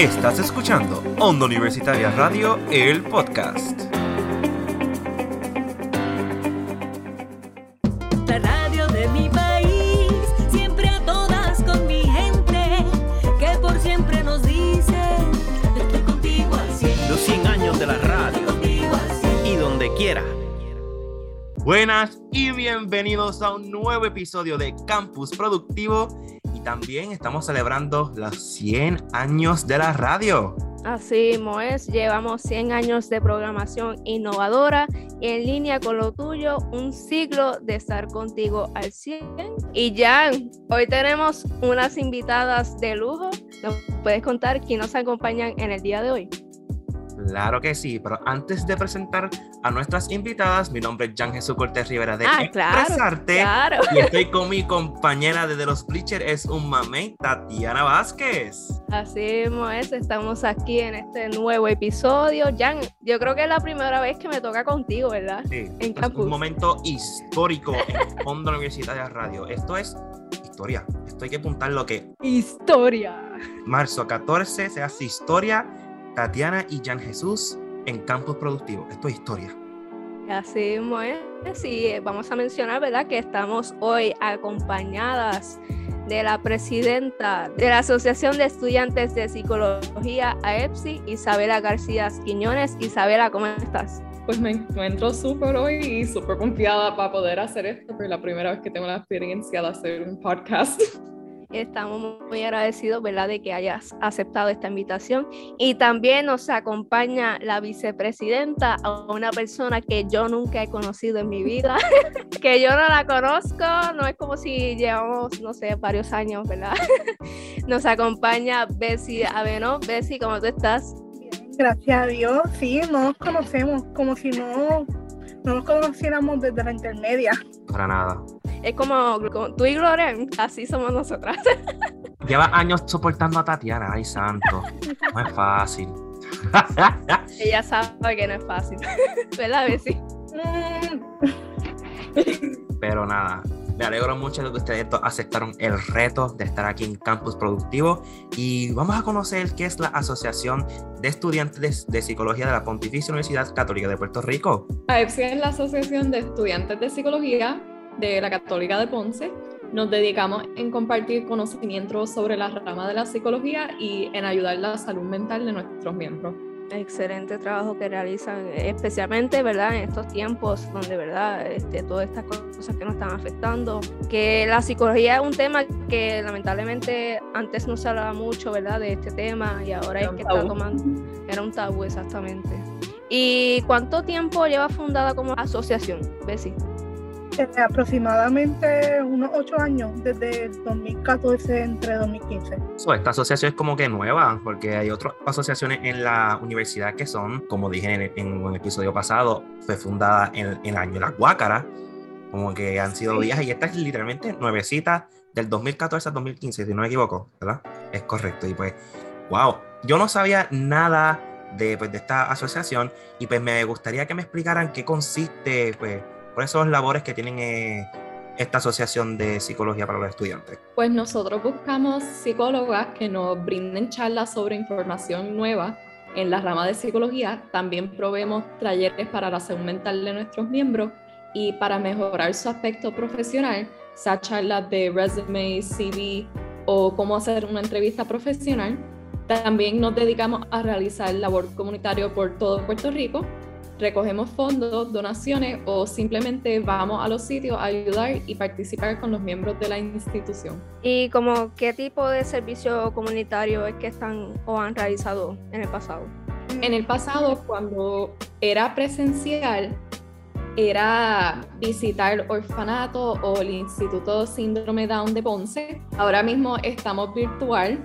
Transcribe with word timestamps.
Estás 0.00 0.38
escuchando 0.38 1.02
Onda 1.18 1.44
Universitaria 1.44 2.10
Radio, 2.12 2.58
el 2.70 3.02
podcast. 3.02 3.78
La 8.26 8.38
radio 8.38 8.86
de 8.86 9.06
mi 9.08 9.28
país, 9.28 10.10
siempre 10.50 10.88
a 10.88 11.04
todas 11.04 11.62
con 11.64 11.86
mi 11.86 12.00
gente, 12.00 12.82
que 13.38 13.58
por 13.58 13.78
siempre 13.78 14.24
nos 14.24 14.42
dicen, 14.42 15.32
estoy 15.76 16.00
contigo 16.00 16.54
al. 16.54 17.10
Los 17.10 17.20
100 17.20 17.46
años 17.46 17.78
de 17.78 17.86
la 17.86 17.98
radio 17.98 18.40
y 19.44 19.54
donde 19.56 19.92
quiera. 19.98 20.24
Buenas 21.58 22.18
y 22.32 22.52
bienvenidos 22.52 23.42
a 23.42 23.54
un 23.54 23.70
nuevo 23.70 24.06
episodio 24.06 24.56
de 24.56 24.74
Campus 24.86 25.36
Productivo 25.36 26.08
y 26.60 26.62
también 26.62 27.12
estamos 27.12 27.46
celebrando 27.46 28.12
los 28.14 28.54
100 28.54 29.08
años 29.12 29.66
de 29.66 29.78
la 29.78 29.92
radio. 29.92 30.54
Así 30.84 31.32
mismo 31.32 31.60
es, 31.60 31.86
llevamos 31.86 32.42
100 32.42 32.72
años 32.72 33.10
de 33.10 33.20
programación 33.20 33.96
innovadora 34.04 34.86
en 35.20 35.44
línea 35.44 35.78
con 35.78 35.98
lo 35.98 36.12
tuyo, 36.12 36.58
un 36.72 36.92
siglo 36.92 37.58
de 37.60 37.74
estar 37.74 38.06
contigo 38.08 38.70
al 38.74 38.90
100. 38.90 39.36
Y 39.74 39.94
Jan, 39.94 40.50
hoy 40.70 40.86
tenemos 40.86 41.44
unas 41.62 41.98
invitadas 41.98 42.78
de 42.80 42.96
lujo. 42.96 43.30
¿Nos 43.62 43.74
puedes 44.02 44.22
contar 44.22 44.60
quién 44.62 44.80
nos 44.80 44.94
acompañan 44.94 45.52
en 45.58 45.70
el 45.70 45.82
día 45.82 46.02
de 46.02 46.10
hoy? 46.10 46.28
Claro 47.28 47.60
que 47.60 47.74
sí, 47.74 47.98
pero 47.98 48.18
antes 48.26 48.66
de 48.66 48.76
presentar 48.76 49.28
a 49.62 49.70
nuestras 49.70 50.10
invitadas, 50.10 50.70
mi 50.70 50.80
nombre 50.80 51.06
es 51.08 51.12
Jan 51.16 51.32
Jesús 51.32 51.54
Cortés 51.56 51.88
Rivera 51.88 52.16
de 52.16 52.26
Ah, 52.26 52.48
claro, 52.50 52.78
Expresarte 52.80 53.34
Claro. 53.40 53.76
y 53.94 53.98
estoy 53.98 54.30
con 54.30 54.48
mi 54.48 54.62
compañera 54.66 55.46
desde 55.46 55.66
los 55.66 55.86
Bleachers, 55.86 56.24
es 56.26 56.44
un 56.46 56.68
mamey, 56.68 57.14
Tatiana 57.18 57.82
Vázquez. 57.82 58.56
Así 58.90 59.20
mismo 59.44 59.68
es, 59.70 59.92
estamos 59.92 60.44
aquí 60.44 60.80
en 60.80 60.94
este 60.94 61.28
nuevo 61.28 61.68
episodio. 61.68 62.46
Jan, 62.58 62.78
yo 63.02 63.18
creo 63.18 63.34
que 63.34 63.42
es 63.44 63.48
la 63.48 63.60
primera 63.60 64.00
vez 64.00 64.18
que 64.18 64.28
me 64.28 64.40
toca 64.40 64.64
contigo, 64.64 65.10
¿verdad? 65.10 65.44
Sí, 65.48 65.68
es 65.78 65.92
campus. 65.92 66.24
un 66.24 66.30
momento 66.30 66.78
histórico 66.84 67.74
en 67.88 68.26
Onda 68.26 68.50
Universitaria 68.52 69.08
Radio. 69.08 69.46
Esto 69.46 69.76
es 69.76 69.96
historia. 70.42 70.84
Esto 71.06 71.24
hay 71.24 71.30
que 71.30 71.36
apuntar 71.36 71.70
lo 71.72 71.86
que 71.86 72.12
Historia. 72.22 73.14
marzo 73.66 74.06
14 74.06 74.70
se 74.70 74.82
hace 74.82 75.04
historia. 75.04 75.66
Tatiana 76.20 76.66
y 76.68 76.82
Jan 76.84 76.98
Jesús 76.98 77.58
en 77.86 78.00
Campus 78.00 78.36
Productivo. 78.36 78.86
Esto 78.90 79.08
es 79.08 79.14
historia. 79.14 79.56
Así 80.28 80.78
mismo 80.78 81.00
es. 81.00 81.18
Sí, 81.54 81.86
eh, 81.86 82.00
vamos 82.00 82.30
a 82.30 82.36
mencionar, 82.36 82.78
¿verdad? 82.78 83.06
Que 83.06 83.16
estamos 83.16 83.72
hoy 83.80 84.12
acompañadas 84.20 85.58
de 86.08 86.22
la 86.22 86.42
presidenta 86.42 87.50
de 87.56 87.70
la 87.70 87.78
Asociación 87.78 88.36
de 88.36 88.44
Estudiantes 88.44 89.14
de 89.14 89.30
Psicología 89.30 90.36
AEPSI, 90.42 91.00
Isabela 91.06 91.62
García 91.62 92.10
Quiñones. 92.22 92.76
Isabela, 92.80 93.30
¿cómo 93.30 93.46
estás? 93.46 94.02
Pues 94.26 94.38
me 94.38 94.50
encuentro 94.50 95.14
súper 95.14 95.56
hoy 95.56 95.76
y 95.76 96.04
súper 96.04 96.36
confiada 96.36 96.94
para 96.96 97.10
poder 97.12 97.40
hacer 97.40 97.64
esto, 97.64 97.86
porque 97.86 98.04
es 98.04 98.10
la 98.10 98.20
primera 98.20 98.50
vez 98.50 98.60
que 98.60 98.70
tengo 98.70 98.86
la 98.86 98.96
experiencia 98.96 99.62
de 99.62 99.68
hacer 99.68 100.02
un 100.02 100.20
podcast. 100.20 100.82
Estamos 101.52 102.18
muy 102.28 102.44
agradecidos, 102.44 103.02
¿verdad?, 103.02 103.28
de 103.28 103.42
que 103.42 103.52
hayas 103.52 103.94
aceptado 104.00 104.48
esta 104.48 104.68
invitación. 104.68 105.26
Y 105.58 105.74
también 105.74 106.26
nos 106.26 106.48
acompaña 106.48 107.38
la 107.40 107.60
vicepresidenta, 107.60 108.76
una 109.08 109.30
persona 109.30 109.80
que 109.80 110.06
yo 110.08 110.28
nunca 110.28 110.62
he 110.62 110.68
conocido 110.68 111.18
en 111.18 111.28
mi 111.28 111.42
vida, 111.42 111.76
que 112.40 112.60
yo 112.60 112.70
no 112.70 112.88
la 112.88 113.04
conozco, 113.06 113.64
no 113.96 114.06
es 114.06 114.16
como 114.16 114.36
si 114.36 114.76
llevamos, 114.76 115.40
no 115.40 115.52
sé, 115.52 115.74
varios 115.74 116.12
años, 116.12 116.48
¿verdad? 116.48 116.74
Nos 117.66 117.84
acompaña 117.84 118.66
Bessie 118.66 119.26
Aveno. 119.26 119.80
Bessie, 119.80 120.18
¿cómo 120.18 120.40
tú 120.40 120.46
estás? 120.46 120.94
Gracias 121.58 122.02
a 122.02 122.06
Dios, 122.06 122.40
sí, 122.58 122.80
no 122.90 123.04
nos 123.04 123.18
conocemos, 123.18 123.84
como 123.94 124.16
si 124.16 124.30
no, 124.30 124.86
no 125.44 125.54
nos 125.54 125.64
conociéramos 125.64 126.40
desde 126.40 126.62
la 126.64 126.72
intermedia. 126.72 127.32
Para 127.70 127.86
nada. 127.86 128.22
Es 128.62 128.74
como, 128.74 129.18
como 129.32 129.54
tú 129.54 129.64
y 129.64 129.74
Gloria, 129.74 130.14
así 130.38 130.66
somos 130.66 130.92
nosotras. 130.92 131.36
Lleva 132.26 132.50
años 132.52 132.82
soportando 132.86 133.38
a 133.38 133.44
Tatiana. 133.44 133.90
Ay, 133.92 134.04
santo. 134.04 134.62
No 135.14 135.26
es 135.26 135.32
fácil. 135.32 135.88
Ella 137.40 137.62
sabe 137.62 138.16
que 138.16 138.26
no 138.26 138.34
es 138.34 138.44
fácil, 138.46 138.78
¿verdad, 139.38 139.66
Bessie? 139.66 140.00
Mm, 140.34 141.00
Pero 142.80 143.06
nada, 143.06 143.42
me 143.80 143.86
alegro 143.86 144.14
mucho 144.14 144.42
de 144.42 144.50
que 144.50 144.58
ustedes 144.58 144.86
aceptaron 145.02 145.54
el 145.58 145.80
reto 145.80 146.28
de 146.28 146.44
estar 146.44 146.66
aquí 146.66 146.84
en 146.84 146.96
Campus 146.96 147.34
Productivo 147.34 148.02
y 148.36 148.74
vamos 148.74 148.94
a 148.94 149.02
conocer 149.02 149.54
qué 149.54 149.64
es 149.64 149.80
la 149.80 149.88
Asociación 149.88 150.66
de 151.00 151.08
Estudiantes 151.08 151.86
de 151.86 152.02
Psicología 152.02 152.44
de 152.44 152.52
la 152.52 152.62
Pontificia 152.62 153.10
Universidad 153.10 153.54
Católica 153.54 153.88
de 153.88 153.96
Puerto 153.96 154.20
Rico. 154.20 154.66
AEPSI 154.88 155.22
es 155.22 155.36
la 155.38 155.48
Asociación 155.48 156.10
de 156.10 156.18
Estudiantes 156.18 156.78
de 156.78 156.90
Psicología 156.90 157.58
de 157.98 158.20
la 158.20 158.28
Católica 158.28 158.78
de 158.78 158.86
Ponce. 158.86 159.32
Nos 159.72 159.90
dedicamos 159.90 160.42
en 160.56 160.70
compartir 160.70 161.24
conocimientos 161.24 162.10
sobre 162.12 162.36
la 162.36 162.50
rama 162.50 162.86
de 162.86 162.92
la 162.92 163.06
psicología 163.06 163.70
y 163.80 164.10
en 164.12 164.26
ayudar 164.26 164.58
la 164.58 164.76
salud 164.76 165.04
mental 165.04 165.46
de 165.46 165.52
nuestros 165.52 165.94
miembros. 165.94 166.34
Excelente 166.72 167.38
trabajo 167.38 167.76
que 167.78 167.88
realizan, 167.88 168.46
especialmente 168.54 169.42
¿verdad? 169.42 169.74
en 169.76 169.88
estos 169.88 170.08
tiempos 170.08 170.70
donde 170.72 170.96
¿verdad? 170.96 171.46
Este, 171.46 171.82
todas 171.82 172.08
estas 172.08 172.24
cosas 172.24 172.76
que 172.76 172.84
nos 172.84 172.94
están 172.94 173.10
afectando, 173.12 173.80
que 174.08 174.46
la 174.46 174.62
psicología 174.62 175.16
es 175.16 175.20
un 175.20 175.32
tema 175.32 175.64
que 175.88 176.22
lamentablemente 176.22 177.20
antes 177.34 177.66
no 177.66 177.76
se 177.76 177.88
hablaba 177.88 178.12
mucho 178.12 178.52
¿verdad? 178.52 178.80
de 178.80 178.92
este 178.92 179.10
tema 179.10 179.62
y 179.64 179.72
ahora 179.72 180.00
Era 180.00 180.10
es 180.10 180.16
que 180.16 180.22
está 180.22 180.34
tabú. 180.34 180.48
tomando, 180.48 181.02
era 181.28 181.42
un 181.42 181.52
tabú 181.52 181.84
exactamente. 181.84 182.48
¿Y 183.08 183.62
cuánto 183.62 184.02
tiempo 184.04 184.46
lleva 184.46 184.68
fundada 184.68 185.14
como 185.14 185.34
asociación, 185.36 186.00
Bessie? 186.26 186.54
Eh, 187.40 187.60
aproximadamente 187.60 189.02
unos 189.02 189.30
ocho 189.34 189.58
años, 189.60 189.90
desde 190.02 190.44
el 190.44 190.64
2014 190.64 191.62
entre 191.62 191.94
2015. 191.96 192.56
So, 192.76 192.94
esta 192.94 193.10
asociación 193.10 193.50
es 193.50 193.54
como 193.56 193.76
que 193.76 193.88
nueva, 193.88 194.40
porque 194.42 194.76
hay 194.76 194.90
otras 194.90 195.14
asociaciones 195.26 195.80
en 195.82 196.04
la 196.04 196.38
universidad 196.42 196.94
que 196.94 197.06
son, 197.06 197.40
como 197.48 197.68
dije 197.70 197.92
en, 197.92 198.12
en 198.16 198.42
un 198.44 198.54
episodio 198.56 198.92
pasado, 198.92 199.44
fue 199.66 199.76
fundada 199.76 200.30
en, 200.34 200.48
en 200.64 200.66
el 200.66 200.76
año 200.76 200.94
de 200.94 201.00
la 201.00 201.10
Guácara, 201.10 201.66
como 202.30 202.54
que 202.54 202.78
han 202.80 202.94
sido 202.94 203.14
Sí. 203.14 203.26
viajes, 203.26 203.46
y 203.46 203.50
esta 203.50 203.66
es 203.66 203.76
literalmente 203.76 204.32
nuevecita 204.34 205.08
del 205.34 205.48
2014 205.48 206.08
al 206.08 206.14
2015, 206.14 206.66
si 206.66 206.74
no 206.74 206.82
me 206.82 206.86
equivoco, 206.88 207.30
¿verdad? 207.40 207.60
Es 207.92 208.02
correcto, 208.02 208.46
y 208.46 208.54
pues, 208.54 208.74
wow, 209.30 209.56
yo 209.84 209.98
no 209.98 210.08
sabía 210.08 210.48
nada 210.50 211.20
de, 211.56 211.76
pues, 211.76 211.90
de 211.90 211.98
esta 211.98 212.30
asociación, 212.30 212.92
y 213.18 213.26
pues 213.26 213.40
me 213.40 213.62
gustaría 213.64 214.06
que 214.06 214.14
me 214.14 214.22
explicaran 214.22 214.72
qué 214.72 214.84
consiste, 214.84 215.74
pues, 215.78 216.00
por 216.34 216.44
esos 216.44 216.66
labores 216.66 217.02
que 217.02 217.14
tienen 217.14 217.38
eh, 217.38 217.90
esta 218.38 218.58
asociación 218.58 219.18
de 219.18 219.40
psicología 219.40 219.86
para 219.86 219.98
los 219.98 220.08
estudiantes. 220.08 220.58
Pues 220.74 220.90
nosotros 220.90 221.42
buscamos 221.42 222.02
psicólogas 222.02 222.88
que 222.98 223.08
nos 223.08 223.44
brinden 223.44 223.90
charlas 223.90 224.32
sobre 224.32 224.56
información 224.56 225.36
nueva 225.36 225.78
en 226.16 226.30
la 226.30 226.40
rama 226.40 226.66
de 226.66 226.74
psicología. 226.74 227.42
También 227.52 227.90
proveemos 227.96 228.44
talleres 228.58 229.08
para 229.08 229.30
la 229.30 229.40
salud 229.40 229.60
mental 229.60 230.04
de 230.04 230.12
nuestros 230.14 230.48
miembros 230.48 230.90
y 231.34 231.52
para 231.54 231.78
mejorar 231.78 232.34
su 232.34 232.48
aspecto 232.48 232.92
profesional, 232.92 233.68
esas 233.94 234.20
charlas 234.22 234.68
de 234.70 234.90
resume, 234.90 235.60
CV 235.62 236.26
o 236.66 236.94
cómo 236.96 237.16
hacer 237.16 237.44
una 237.44 237.60
entrevista 237.60 238.04
profesional. 238.04 238.78
También 239.26 239.80
nos 239.80 239.94
dedicamos 239.94 240.46
a 240.50 240.62
realizar 240.62 241.14
labor 241.14 241.54
comunitario 241.54 242.12
por 242.12 242.36
todo 242.38 242.64
Puerto 242.66 242.90
Rico. 242.90 243.24
Recogemos 243.80 244.28
fondos, 244.28 244.92
donaciones 244.92 245.58
o 245.64 245.86
simplemente 245.86 246.60
vamos 246.60 247.02
a 247.02 247.08
los 247.08 247.22
sitios 247.22 247.56
a 247.56 247.64
ayudar 247.64 248.20
y 248.26 248.34
participar 248.34 249.00
con 249.00 249.10
los 249.10 249.22
miembros 249.22 249.58
de 249.58 249.70
la 249.70 249.78
institución. 249.78 250.62
¿Y 250.82 251.08
como 251.08 251.54
qué 251.54 251.72
tipo 251.72 252.06
de 252.06 252.22
servicio 252.24 252.92
comunitario 252.92 253.66
es 253.66 253.76
que 253.76 253.86
están 253.86 254.34
o 254.44 254.60
han 254.60 254.74
realizado 254.74 255.38
en 255.50 255.62
el 255.62 255.68
pasado? 255.68 256.02
En 256.60 256.74
el 256.74 256.84
pasado, 256.84 257.42
cuando 257.46 258.14
era 258.42 258.74
presencial, 258.74 259.74
era 260.58 261.40
visitar 261.58 262.26
orfanato 262.28 263.12
o 263.22 263.40
el 263.40 263.48
Instituto 263.48 264.26
Síndrome 264.26 264.86
Down 264.86 265.14
de 265.14 265.22
Ponce. 265.22 265.80
Ahora 265.96 266.22
mismo 266.22 266.58
estamos 266.62 267.14
virtual, 267.14 267.78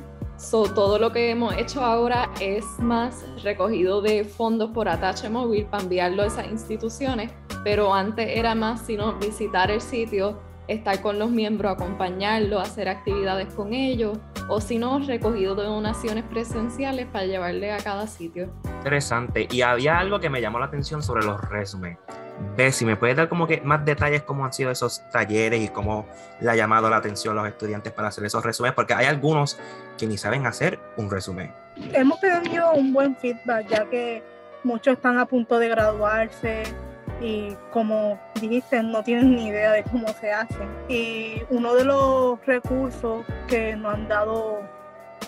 so, 0.46 0.72
todo 0.72 1.00
lo 1.00 1.12
que 1.12 1.32
hemos 1.32 1.56
hecho 1.58 1.84
ahora 1.84 2.30
es 2.40 2.64
más 2.80 3.26
recogido 3.42 4.02
de 4.02 4.24
fondos 4.24 4.70
por 4.72 4.88
atache 4.88 5.30
móvil 5.30 5.66
para 5.66 5.84
enviarlo 5.84 6.24
a 6.24 6.28
esas 6.28 6.48
instituciones, 6.48 7.32
pero 7.64 7.94
antes 7.94 8.28
era 8.30 8.54
más 8.54 8.86
sino 8.86 9.14
visitar 9.18 9.72
el 9.72 9.82
sitio, 9.82 10.40
estar 10.68 11.02
con 11.02 11.18
los 11.18 11.32
miembros, 11.32 11.74
acompañarlos, 11.74 12.62
hacer 12.62 12.90
actividades 12.90 13.54
con 13.54 13.74
ellos, 13.74 14.18
o 14.48 14.62
si 14.62 14.78
no, 14.78 15.00
recogido 15.00 15.56
de 15.56 15.64
donaciones 15.64 16.24
presenciales 16.26 17.08
para 17.08 17.26
llevarle 17.26 17.72
a 17.72 17.78
cada 17.78 18.06
sitio. 18.06 18.54
Interesante. 18.78 19.48
Y 19.50 19.62
había 19.62 19.98
algo 19.98 20.20
que 20.20 20.30
me 20.30 20.42
llamó 20.42 20.60
la 20.60 20.66
atención 20.66 21.02
sobre 21.02 21.26
los 21.26 21.42
resúmenes. 21.50 21.98
Ver 22.56 22.72
si 22.74 22.86
me 22.86 22.96
puedes 22.96 23.16
dar 23.16 23.30
como 23.30 23.48
que 23.48 23.62
más 23.62 23.86
detalles 23.86 24.24
cómo 24.24 24.46
han 24.46 24.54
sido 24.54 24.72
esos 24.72 25.04
talleres 25.10 25.62
y 25.62 25.68
cómo 25.70 26.06
le 26.40 26.50
ha 26.50 26.56
llamado 26.56 26.90
la 26.90 26.98
atención 26.98 27.38
a 27.38 27.42
los 27.42 27.50
estudiantes 27.50 27.94
para 27.94 28.10
hacer 28.10 28.26
esos 28.26 28.44
resúmenes, 28.44 28.76
porque 28.76 28.94
hay 28.94 29.06
algunos 29.06 29.60
que 29.98 30.08
ni 30.08 30.18
saben 30.18 30.46
hacer 30.46 30.80
un 30.98 31.10
resumen. 31.10 31.54
Hemos 31.94 32.20
tenido 32.20 32.74
un 32.74 32.94
buen 32.94 33.16
feedback, 33.16 33.68
ya 33.68 33.86
que 33.86 34.24
muchos 34.64 34.96
están 34.96 35.20
a 35.20 35.26
punto 35.26 35.60
de 35.60 35.70
graduarse 35.70 36.64
y 37.22 37.56
como 37.72 38.20
dijiste, 38.40 38.82
no 38.84 39.04
tienen 39.04 39.36
ni 39.36 39.48
idea 39.48 39.72
de 39.72 39.84
cómo 39.84 40.08
se 40.20 40.32
hacen. 40.32 40.68
Y 40.90 41.42
uno 41.50 41.74
de 41.76 41.86
los 41.86 42.46
recursos 42.46 43.26
que 43.48 43.76
nos 43.76 43.94
han 43.94 44.08
dado 44.08 44.60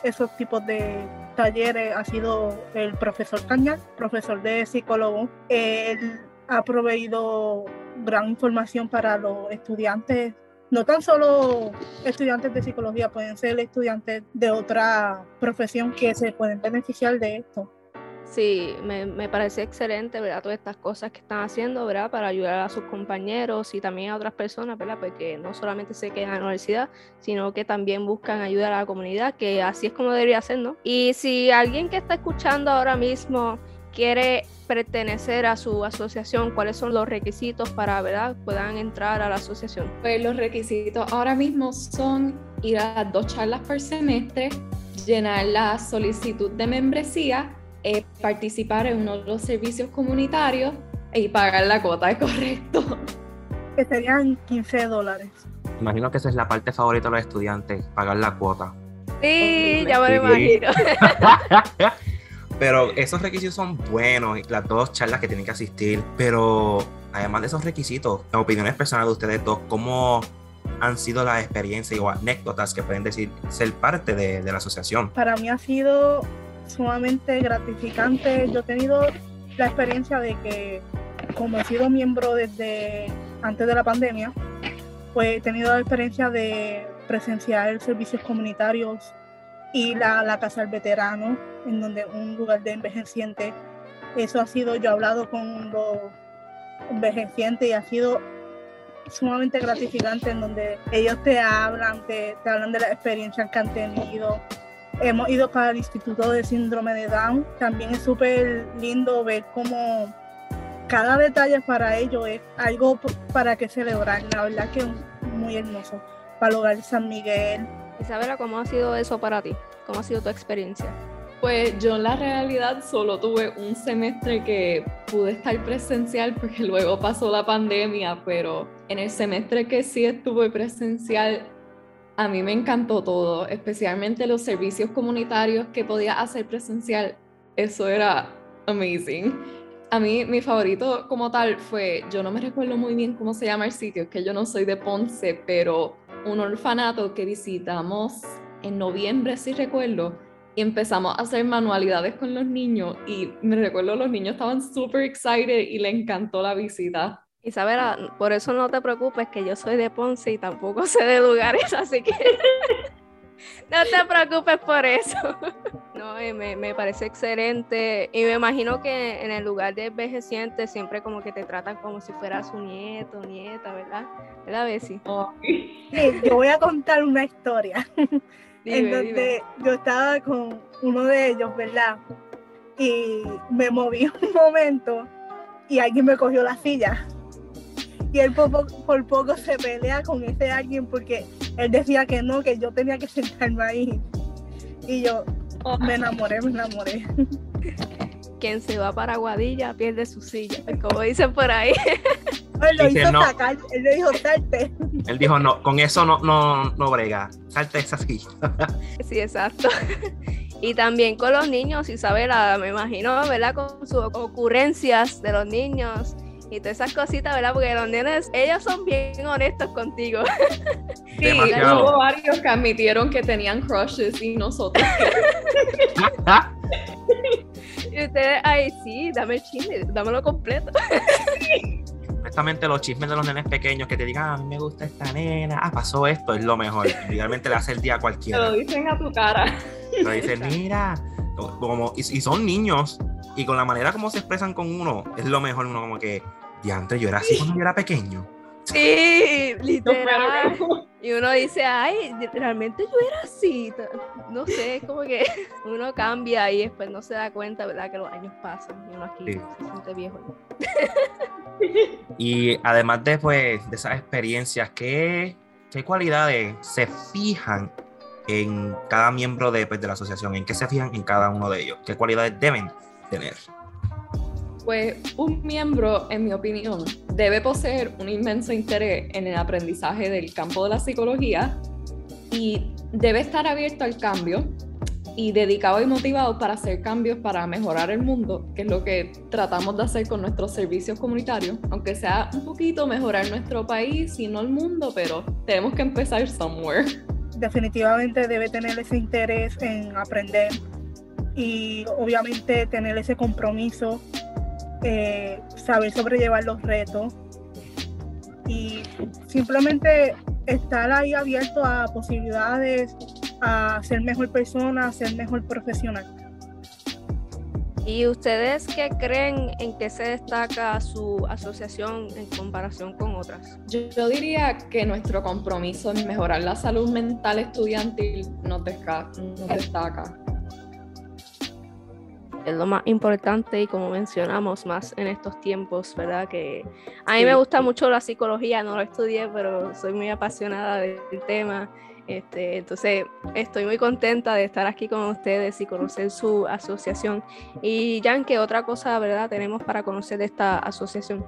esos 0.03 0.35
tipos 0.37 0.65
de 0.65 1.07
talleres 1.35 1.95
ha 1.95 2.03
sido 2.03 2.59
el 2.73 2.93
profesor 2.95 3.45
Cañal, 3.45 3.79
profesor 3.95 4.41
de 4.41 4.65
psicólogo. 4.65 5.29
Él 5.49 6.26
ha 6.47 6.63
proveído 6.63 7.65
gran 8.03 8.29
información 8.29 8.87
para 8.87 9.17
los 9.17 9.51
estudiantes, 9.51 10.33
no 10.69 10.85
tan 10.85 11.01
solo 11.01 11.71
estudiantes 12.05 12.53
de 12.53 12.61
psicología, 12.61 13.09
pueden 13.09 13.37
ser 13.37 13.59
estudiantes 13.59 14.23
de 14.33 14.51
otra 14.51 15.25
profesión 15.39 15.93
que 15.93 16.13
se 16.13 16.31
pueden 16.31 16.61
beneficiar 16.61 17.19
de 17.19 17.37
esto. 17.37 17.71
Sí, 18.29 18.75
me, 18.83 19.05
me 19.05 19.29
parece 19.29 19.61
excelente, 19.61 20.19
¿verdad? 20.19 20.43
Todas 20.43 20.57
estas 20.57 20.75
cosas 20.75 21.11
que 21.11 21.19
están 21.19 21.39
haciendo, 21.43 21.85
¿verdad? 21.85 22.11
Para 22.11 22.27
ayudar 22.27 22.59
a 22.59 22.67
sus 22.67 22.83
compañeros 22.83 23.73
y 23.73 23.79
también 23.79 24.11
a 24.11 24.17
otras 24.17 24.33
personas, 24.33 24.77
¿verdad? 24.77 24.97
Porque 24.99 25.37
no 25.37 25.53
solamente 25.53 25.93
se 25.93 26.11
quedan 26.11 26.31
en 26.31 26.35
la 26.35 26.41
universidad, 26.41 26.89
sino 27.19 27.53
que 27.53 27.63
también 27.63 28.05
buscan 28.05 28.41
ayudar 28.41 28.73
a 28.73 28.79
la 28.79 28.85
comunidad, 28.85 29.35
que 29.35 29.63
así 29.63 29.87
es 29.87 29.93
como 29.93 30.11
debería 30.11 30.41
ser, 30.41 30.59
¿no? 30.59 30.75
Y 30.83 31.13
si 31.13 31.51
alguien 31.51 31.87
que 31.87 31.97
está 31.97 32.15
escuchando 32.15 32.69
ahora 32.69 32.97
mismo 32.97 33.59
quiere 33.97 34.45
pertenecer 34.67 35.47
a 35.47 35.57
su 35.57 35.83
asociación, 35.83 36.51
¿cuáles 36.51 36.77
son 36.77 36.93
los 36.93 37.09
requisitos 37.09 37.71
para, 37.71 37.99
¿verdad? 38.03 38.35
Puedan 38.45 38.77
entrar 38.77 39.23
a 39.23 39.29
la 39.29 39.35
asociación. 39.37 39.91
Pues 40.03 40.21
los 40.23 40.35
requisitos 40.37 41.11
ahora 41.11 41.33
mismo 41.33 41.73
son 41.73 42.39
ir 42.61 42.77
a 42.77 42.93
las 43.03 43.11
dos 43.11 43.25
charlas 43.25 43.61
por 43.61 43.81
semestre, 43.81 44.49
llenar 45.07 45.45
la 45.47 45.79
solicitud 45.79 46.51
de 46.51 46.67
membresía, 46.67 47.49
eh, 47.83 48.05
participar 48.21 48.85
en 48.85 48.99
uno 49.01 49.17
de 49.17 49.23
los 49.23 49.41
servicios 49.41 49.89
comunitarios 49.89 50.75
y 51.15 51.27
pagar 51.29 51.65
la 51.65 51.81
cuota, 51.81 52.11
¿es 52.11 52.17
correcto? 52.19 52.83
que 53.75 53.83
serían 53.85 54.37
15 54.47 54.85
dólares. 54.85 55.29
Imagino 55.81 56.11
que 56.11 56.17
esa 56.19 56.29
es 56.29 56.35
la 56.35 56.47
parte 56.47 56.71
favorita 56.71 57.07
de 57.07 57.15
los 57.15 57.19
estudiantes, 57.21 57.83
pagar 57.95 58.17
la 58.17 58.35
cuota. 58.37 58.75
Sí, 59.23 59.85
ya 59.87 59.99
me 59.99 60.17
lo 60.17 60.27
Sí. 60.35 60.59
imagino. 60.59 60.67
Pero 62.59 62.91
esos 62.95 63.21
requisitos 63.21 63.53
son 63.53 63.77
buenos, 63.91 64.39
las 64.49 64.67
dos 64.67 64.91
charlas 64.91 65.19
que 65.19 65.27
tienen 65.27 65.45
que 65.45 65.51
asistir, 65.51 66.01
pero 66.17 66.79
además 67.13 67.41
de 67.41 67.47
esos 67.47 67.63
requisitos, 67.63 68.21
en 68.33 68.39
opiniones 68.39 68.73
personales 68.73 69.09
de 69.09 69.13
ustedes 69.13 69.45
dos, 69.45 69.59
¿cómo 69.67 70.21
han 70.79 70.97
sido 70.97 71.23
las 71.23 71.43
experiencias 71.43 71.99
o 71.99 72.09
anécdotas 72.09 72.73
que 72.73 72.83
pueden 72.83 73.03
decir 73.03 73.29
ser 73.49 73.71
parte 73.73 74.15
de, 74.15 74.41
de 74.41 74.51
la 74.51 74.57
asociación? 74.57 75.09
Para 75.11 75.35
mí 75.35 75.49
ha 75.49 75.57
sido 75.57 76.21
sumamente 76.67 77.39
gratificante. 77.39 78.49
Yo 78.51 78.59
he 78.59 78.63
tenido 78.63 79.01
la 79.57 79.65
experiencia 79.67 80.19
de 80.19 80.35
que, 80.41 80.81
como 81.35 81.59
he 81.59 81.63
sido 81.63 81.89
miembro 81.89 82.35
desde 82.35 83.07
antes 83.41 83.67
de 83.67 83.75
la 83.75 83.83
pandemia, 83.83 84.33
pues 85.13 85.37
he 85.37 85.41
tenido 85.41 85.73
la 85.73 85.79
experiencia 85.79 86.29
de 86.29 86.87
presenciar 87.07 87.79
servicios 87.79 88.21
comunitarios 88.23 89.13
y 89.73 89.95
la, 89.95 90.23
la 90.23 90.39
Casa 90.39 90.61
del 90.61 90.69
Veterano, 90.69 91.37
en 91.65 91.81
donde 91.81 92.05
un 92.05 92.35
lugar 92.35 92.61
de 92.61 92.71
envejecientes. 92.71 93.53
Eso 94.15 94.39
ha 94.39 94.47
sido, 94.47 94.75
yo 94.75 94.89
he 94.89 94.93
hablado 94.93 95.29
con 95.29 95.71
los 95.71 95.97
envejecientes 96.89 97.69
y 97.69 97.73
ha 97.73 97.81
sido 97.81 98.19
sumamente 99.09 99.59
gratificante 99.59 100.31
en 100.31 100.41
donde 100.41 100.77
ellos 100.91 101.21
te 101.23 101.39
hablan, 101.39 102.05
te, 102.07 102.35
te 102.43 102.49
hablan 102.49 102.71
de 102.71 102.79
las 102.79 102.91
experiencias 102.91 103.49
que 103.51 103.59
han 103.59 103.73
tenido. 103.73 104.39
Hemos 105.01 105.29
ido 105.29 105.51
para 105.51 105.71
el 105.71 105.77
Instituto 105.77 106.31
de 106.31 106.43
Síndrome 106.43 106.93
de 106.93 107.07
Down. 107.07 107.45
También 107.59 107.91
es 107.91 108.01
súper 108.01 108.67
lindo 108.79 109.23
ver 109.23 109.45
cómo 109.53 110.11
cada 110.87 111.17
detalle 111.17 111.61
para 111.61 111.97
ellos 111.97 112.27
es 112.27 112.41
algo 112.57 112.99
para 113.31 113.55
que 113.55 113.69
celebrar. 113.69 114.23
La 114.33 114.43
verdad 114.43 114.69
que 114.71 114.79
es 114.79 114.87
muy 115.33 115.57
hermoso. 115.57 116.01
Para 116.39 116.51
el 116.51 116.55
hogar 116.57 116.81
San 116.81 117.07
Miguel, 117.07 117.67
Isabela, 117.99 118.37
¿cómo 118.37 118.59
ha 118.59 118.65
sido 118.65 118.95
eso 118.95 119.19
para 119.19 119.41
ti? 119.41 119.55
¿Cómo 119.85 119.99
ha 119.99 120.03
sido 120.03 120.21
tu 120.21 120.29
experiencia? 120.29 120.85
Pues 121.41 121.77
yo 121.79 121.95
en 121.95 122.03
la 122.03 122.15
realidad 122.15 122.83
solo 122.83 123.19
tuve 123.19 123.53
un 123.57 123.75
semestre 123.75 124.43
que 124.43 124.83
pude 125.11 125.31
estar 125.31 125.63
presencial 125.63 126.33
porque 126.35 126.63
luego 126.65 126.99
pasó 126.99 127.31
la 127.31 127.45
pandemia, 127.45 128.23
pero 128.25 128.67
en 128.87 128.99
el 128.99 129.09
semestre 129.09 129.67
que 129.67 129.83
sí 129.83 130.05
estuve 130.05 130.49
presencial, 130.49 131.47
a 132.15 132.27
mí 132.27 132.41
me 132.41 132.51
encantó 132.51 133.03
todo, 133.03 133.47
especialmente 133.47 134.25
los 134.25 134.41
servicios 134.41 134.89
comunitarios 134.91 135.67
que 135.67 135.83
podía 135.85 136.19
hacer 136.19 136.45
presencial. 136.47 137.15
Eso 137.55 137.87
era 137.87 138.29
amazing. 138.65 139.35
A 139.89 139.99
mí 139.99 140.25
mi 140.25 140.41
favorito 140.41 141.07
como 141.07 141.31
tal 141.31 141.59
fue, 141.59 142.03
yo 142.11 142.23
no 142.23 142.31
me 142.31 142.41
recuerdo 142.41 142.75
muy 142.77 142.95
bien 142.95 143.13
cómo 143.13 143.33
se 143.33 143.45
llama 143.45 143.65
el 143.65 143.71
sitio, 143.71 144.03
es 144.03 144.09
que 144.09 144.23
yo 144.23 144.33
no 144.33 144.45
soy 144.45 144.65
de 144.65 144.75
Ponce, 144.75 145.39
pero 145.45 145.95
un 146.27 146.39
orfanato 146.39 147.13
que 147.13 147.25
visitamos 147.25 148.21
en 148.63 148.77
noviembre, 148.77 149.37
si 149.37 149.53
recuerdo, 149.53 150.17
y 150.55 150.61
empezamos 150.61 151.17
a 151.17 151.21
hacer 151.21 151.45
manualidades 151.45 152.15
con 152.15 152.33
los 152.33 152.45
niños 152.45 152.97
y 153.05 153.29
me 153.41 153.55
recuerdo 153.55 153.95
los 153.95 154.09
niños 154.09 154.33
estaban 154.33 154.61
súper 154.61 155.03
excited 155.03 155.59
y 155.59 155.79
le 155.79 155.89
encantó 155.89 156.41
la 156.41 156.53
visita. 156.55 157.23
Isabela, 157.43 158.15
por 158.17 158.33
eso 158.33 158.51
no 158.53 158.67
te 158.67 158.81
preocupes 158.81 159.27
que 159.29 159.45
yo 159.45 159.55
soy 159.55 159.77
de 159.77 159.89
Ponce 159.89 160.31
y 160.33 160.37
tampoco 160.37 160.85
sé 160.85 161.03
de 161.03 161.19
lugares, 161.19 161.73
así 161.73 162.01
que 162.01 162.13
no 163.69 163.77
te 163.83 164.05
preocupes 164.07 164.57
por 164.59 164.85
eso. 164.85 165.17
No, 165.97 166.13
me, 166.13 166.55
me 166.55 166.75
parece 166.75 167.07
excelente 167.07 168.11
y 168.13 168.23
me 168.23 168.33
imagino 168.33 168.83
que 168.83 169.25
en 169.25 169.31
el 169.31 169.43
lugar 169.43 169.73
de 169.73 169.85
envejecientes 169.85 170.69
siempre 170.71 171.01
como 171.01 171.23
que 171.23 171.31
te 171.31 171.43
tratan 171.43 171.77
como 171.77 172.01
si 172.01 172.13
fueras 172.13 172.49
su 172.49 172.59
nieto, 172.59 173.19
nieta, 173.21 173.73
¿verdad? 173.73 174.05
¿Verdad, 174.45 174.65
Bessie? 174.65 175.01
Sí, 175.41 176.21
yo 176.23 176.35
voy 176.35 176.49
a 176.49 176.59
contar 176.59 177.03
una 177.03 177.23
historia. 177.23 177.87
en 178.65 178.91
donde 178.91 179.01
dime. 179.01 179.43
yo 179.65 179.73
estaba 179.73 180.19
con 180.19 180.61
uno 180.83 181.03
de 181.05 181.29
ellos, 181.29 181.55
¿verdad? 181.57 181.97
Y 182.77 183.23
me 183.49 183.71
moví 183.71 184.05
un 184.21 184.33
momento 184.33 185.07
y 185.67 185.79
alguien 185.79 186.05
me 186.05 186.15
cogió 186.15 186.43
la 186.43 186.57
silla. 186.57 187.07
Y 188.13 188.19
él 188.19 188.33
por, 188.35 188.51
po- 188.51 188.67
por 188.85 189.03
poco 189.07 189.35
se 189.35 189.57
pelea 189.57 190.03
con 190.03 190.23
ese 190.23 190.51
alguien 190.51 190.85
porque 190.85 191.25
él 191.57 191.71
decía 191.71 192.05
que 192.05 192.21
no, 192.21 192.41
que 192.43 192.57
yo 192.57 192.71
tenía 192.71 192.97
que 192.97 193.07
sentarme 193.07 193.63
ahí. 193.63 194.01
Y 194.87 195.03
yo 195.03 195.25
me 195.81 195.95
enamoré, 195.95 196.41
me 196.41 196.51
enamoré. 196.51 197.05
Quien 198.39 198.61
se 198.61 198.77
va 198.77 198.93
para 198.93 199.17
Guadilla 199.17 199.73
pierde 199.73 200.05
su 200.05 200.21
silla, 200.21 200.63
como 200.79 201.01
dicen 201.01 201.33
por 201.33 201.49
ahí. 201.49 201.73
Él 202.61 202.77
lo 202.77 202.87
Dice 202.87 203.01
hizo 203.01 203.11
no. 203.11 203.21
sacar, 203.21 203.55
él 203.71 203.83
le 203.83 203.95
dijo 203.97 204.11
salte. 204.13 204.71
Él 205.05 205.19
dijo, 205.19 205.37
no, 205.37 205.61
con 205.61 205.79
eso 205.79 206.03
no, 206.05 206.17
no, 206.19 206.71
no 206.71 206.89
brega, 206.89 207.29
salte 207.49 207.77
esa 207.77 207.99
silla. 207.99 208.27
Sí, 209.07 209.19
exacto. 209.19 209.69
Y 210.59 210.73
también 210.73 211.17
con 211.17 211.33
los 211.33 211.47
niños, 211.47 211.87
Isabela, 211.87 212.57
me 212.59 212.69
imagino, 212.69 213.27
¿verdad? 213.27 213.53
Con 213.53 213.87
sus 213.87 214.03
ocurrencias 214.05 215.21
de 215.21 215.33
los 215.33 215.45
niños 215.45 216.15
y 216.49 216.59
todas 216.59 216.79
esas 216.79 216.93
cositas, 216.93 217.35
¿verdad? 217.35 217.53
Porque 217.53 217.73
los 217.73 217.89
nenes, 217.89 218.29
ellos 218.33 218.63
son 218.63 218.85
bien 218.85 219.25
honestos 219.25 219.69
contigo. 219.71 220.21
Sí, 221.17 221.25
Demasiado. 221.25 221.81
hubo 221.83 221.97
varios 221.97 222.39
que 222.41 222.47
admitieron 222.47 223.09
que 223.09 223.23
tenían 223.23 223.61
crushes 223.61 224.21
y 224.21 224.35
nosotros. 224.35 224.85
Y 227.91 228.05
ustedes, 228.05 228.39
ay, 228.43 228.69
sí, 228.83 229.11
dame 229.13 229.35
el 229.35 229.43
chisme, 229.43 229.79
dámelo 229.87 230.21
completo. 230.21 230.71
Honestamente, 232.19 232.67
los 232.67 232.81
chismes 232.81 233.09
de 233.09 233.15
los 233.15 233.25
nenes 233.25 233.45
pequeños 233.47 233.87
que 233.87 233.97
te 233.97 234.05
digan, 234.05 234.23
"Ah, 234.25 234.33
a 234.33 234.37
mí 234.37 234.43
me 234.45 234.59
gusta 234.59 234.85
esta 234.85 235.11
nena, 235.13 235.59
ah, 235.63 235.71
pasó 235.71 236.05
esto, 236.05 236.33
es 236.35 236.43
lo 236.43 236.57
mejor. 236.57 236.87
Realmente 237.07 237.49
le 237.49 237.55
hace 237.55 237.71
el 237.71 237.81
día 237.81 237.95
a 237.95 237.97
Te 237.97 238.01
cualquiera. 238.01 238.49
lo 238.49 238.51
dicen 238.51 238.87
a 238.87 238.97
tu 238.99 239.11
cara. 239.11 239.57
Pero 239.91 240.11
dicen, 240.11 240.41
mira, 240.47 240.93
como, 241.59 241.93
y, 241.95 242.01
y 242.01 242.21
son 242.21 242.45
niños, 242.45 242.99
y 243.35 243.45
con 243.45 243.55
la 243.57 243.65
manera 243.65 243.91
como 243.93 244.11
se 244.11 244.19
expresan 244.19 244.53
con 244.53 244.69
uno, 244.79 245.03
es 245.17 245.25
lo 245.25 245.39
mejor, 245.39 245.65
uno 245.65 245.79
como 245.81 245.97
que, 245.97 246.21
diantre, 246.63 246.99
yo 246.99 247.09
era 247.09 247.19
así 247.19 247.37
cuando 247.37 247.55
yo 247.55 247.61
era 247.61 247.73
pequeño. 247.75 248.27
Sí, 248.63 249.55
literal. 249.61 250.57
Y 251.01 251.13
uno 251.13 251.31
dice, 251.31 251.63
ay, 251.63 252.13
realmente 252.33 252.83
yo 252.83 253.07
era 253.07 253.21
así. 253.23 253.71
No 254.29 254.45
sé, 254.45 254.77
es 254.77 254.83
como 254.83 255.01
que 255.03 255.23
uno 255.65 255.93
cambia 255.93 256.51
y 256.51 256.63
después 256.63 256.89
no 256.89 257.01
se 257.01 257.13
da 257.13 257.31
cuenta, 257.31 257.65
¿verdad? 257.65 257.89
Que 257.91 257.97
los 257.97 258.11
años 258.11 258.33
pasan 258.41 258.75
y 258.91 258.95
uno 258.95 259.05
aquí 259.05 259.23
Sí. 259.33 259.39
se 259.57 259.63
siente 259.63 259.93
viejo. 259.93 260.19
Y 262.17 262.59
además 262.63 263.03
de, 263.03 263.17
pues, 263.17 263.69
de 263.69 263.75
esas 263.75 263.93
experiencias, 263.99 264.69
¿qué, 264.71 265.35
qué 265.71 265.83
cualidades 265.83 266.55
se 266.61 266.87
fijan 266.87 267.71
en 268.27 268.75
cada 268.89 269.11
miembro 269.11 269.51
de, 269.51 269.65
pues, 269.65 269.79
de 269.79 269.87
la 269.87 269.93
asociación? 269.93 270.35
¿En 270.35 270.43
qué 270.45 270.53
se 270.53 270.67
fijan 270.67 270.93
en 270.93 271.03
cada 271.03 271.29
uno 271.29 271.49
de 271.49 271.61
ellos? 271.61 271.77
¿Qué 271.85 271.95
cualidades 271.95 272.37
deben 272.39 272.69
tener? 273.09 273.35
Pues 274.67 274.97
un 275.15 275.43
miembro, 275.43 276.11
en 276.11 276.25
mi 276.25 276.33
opinión, 276.33 276.83
debe 277.13 277.39
poseer 277.39 277.93
un 278.01 278.09
inmenso 278.09 278.51
interés 278.51 279.09
en 279.13 279.25
el 279.25 279.37
aprendizaje 279.37 280.09
del 280.09 280.33
campo 280.33 280.65
de 280.65 280.71
la 280.71 280.79
psicología 280.79 281.57
y 282.31 282.73
debe 282.91 283.21
estar 283.21 283.47
abierto 283.47 283.85
al 283.85 283.95
cambio 283.97 284.43
y 285.15 285.31
dedicado 285.31 285.81
y 285.81 285.85
motivado 285.85 286.37
para 286.37 286.55
hacer 286.55 286.81
cambios 286.81 287.17
para 287.19 287.47
mejorar 287.47 287.91
el 287.91 288.01
mundo, 288.01 288.51
que 288.55 288.63
es 288.63 288.67
lo 288.69 288.83
que 288.83 289.13
tratamos 289.31 289.77
de 289.77 289.83
hacer 289.83 290.05
con 290.05 290.19
nuestros 290.19 290.53
servicios 290.53 290.99
comunitarios, 290.99 291.57
aunque 291.69 291.95
sea 291.95 292.29
un 292.33 292.43
poquito 292.43 292.85
mejorar 292.87 293.29
nuestro 293.29 293.65
país 293.65 294.19
y 294.19 294.27
no 294.27 294.41
el 294.41 294.49
mundo, 294.49 294.91
pero 294.93 295.23
tenemos 295.45 295.75
que 295.75 295.83
empezar 295.83 296.27
somewhere. 296.27 296.83
Definitivamente 297.37 298.27
debe 298.27 298.49
tener 298.49 298.77
ese 298.77 298.97
interés 298.97 299.55
en 299.61 299.95
aprender 299.95 300.51
y 301.37 301.85
obviamente 301.97 302.65
tener 302.65 302.97
ese 302.97 303.15
compromiso, 303.15 304.01
eh, 304.83 305.39
saber 305.55 305.91
sobrellevar 305.91 306.43
los 306.43 306.61
retos 306.61 307.15
y 308.47 308.83
simplemente 309.27 310.15
estar 310.45 310.91
ahí 310.91 311.13
abierto 311.13 311.63
a 311.65 311.85
posibilidades, 311.93 312.95
a 313.41 313.79
ser 313.83 314.01
mejor 314.01 314.31
persona, 314.31 314.87
a 314.87 314.91
ser 314.91 315.15
mejor 315.15 315.45
profesional. 315.45 316.05
¿Y 317.85 318.05
ustedes 318.05 318.67
qué 318.67 318.89
creen 318.99 319.51
en 319.59 319.77
qué 319.77 319.89
se 319.89 320.03
destaca 320.03 320.79
su 320.81 321.25
asociación 321.29 322.07
en 322.17 322.25
comparación 322.37 322.91
con 322.97 323.15
otras? 323.15 323.57
Yo, 323.69 323.89
yo 323.95 324.09
diría 324.09 324.57
que 324.69 324.85
nuestro 324.85 325.23
compromiso 325.23 325.91
en 325.91 326.05
mejorar 326.05 326.43
la 326.43 326.57
salud 326.57 326.89
mental 326.91 327.39
estudiantil 327.39 328.27
nos, 328.43 328.61
desca- 328.63 329.09
nos 329.17 329.47
destaca. 329.47 330.17
Es 332.51 332.55
lo 332.55 332.65
más 332.65 332.81
importante 332.85 333.61
y 333.61 333.67
como 333.67 333.89
mencionamos 333.89 334.65
más 334.65 334.93
en 334.97 335.07
estos 335.07 335.39
tiempos, 335.41 335.95
¿verdad? 335.95 336.27
Que 336.27 336.65
a 337.05 337.13
mí 337.15 337.25
me 337.25 337.31
Sí. 337.31 337.37
gusta 337.37 337.61
mucho 337.61 337.89
la 337.89 338.01
psicología, 338.01 338.63
no 338.63 338.75
lo 338.75 338.81
estudié, 338.81 339.27
pero 339.27 339.73
soy 339.75 339.93
muy 339.93 340.09
apasionada 340.09 340.77
del 340.77 340.99
tema. 341.27 341.69
Este, 342.07 342.57
entonces, 342.57 343.05
estoy 343.35 343.65
muy 343.65 343.77
contenta 343.77 344.33
de 344.33 344.45
estar 344.45 344.65
aquí 344.65 344.87
con 344.87 345.01
ustedes 345.09 345.59
y 345.59 345.65
conocer 345.65 346.09
su 346.09 346.47
asociación. 346.47 347.21
Y 347.61 347.99
Jan, 348.01 348.23
¿qué 348.23 348.39
otra 348.39 348.63
cosa, 348.63 348.97
verdad, 348.99 349.29
tenemos 349.29 349.61
para 349.61 349.83
conocer 349.83 350.17
de 350.17 350.25
esta 350.25 350.57
asociación? 350.59 351.25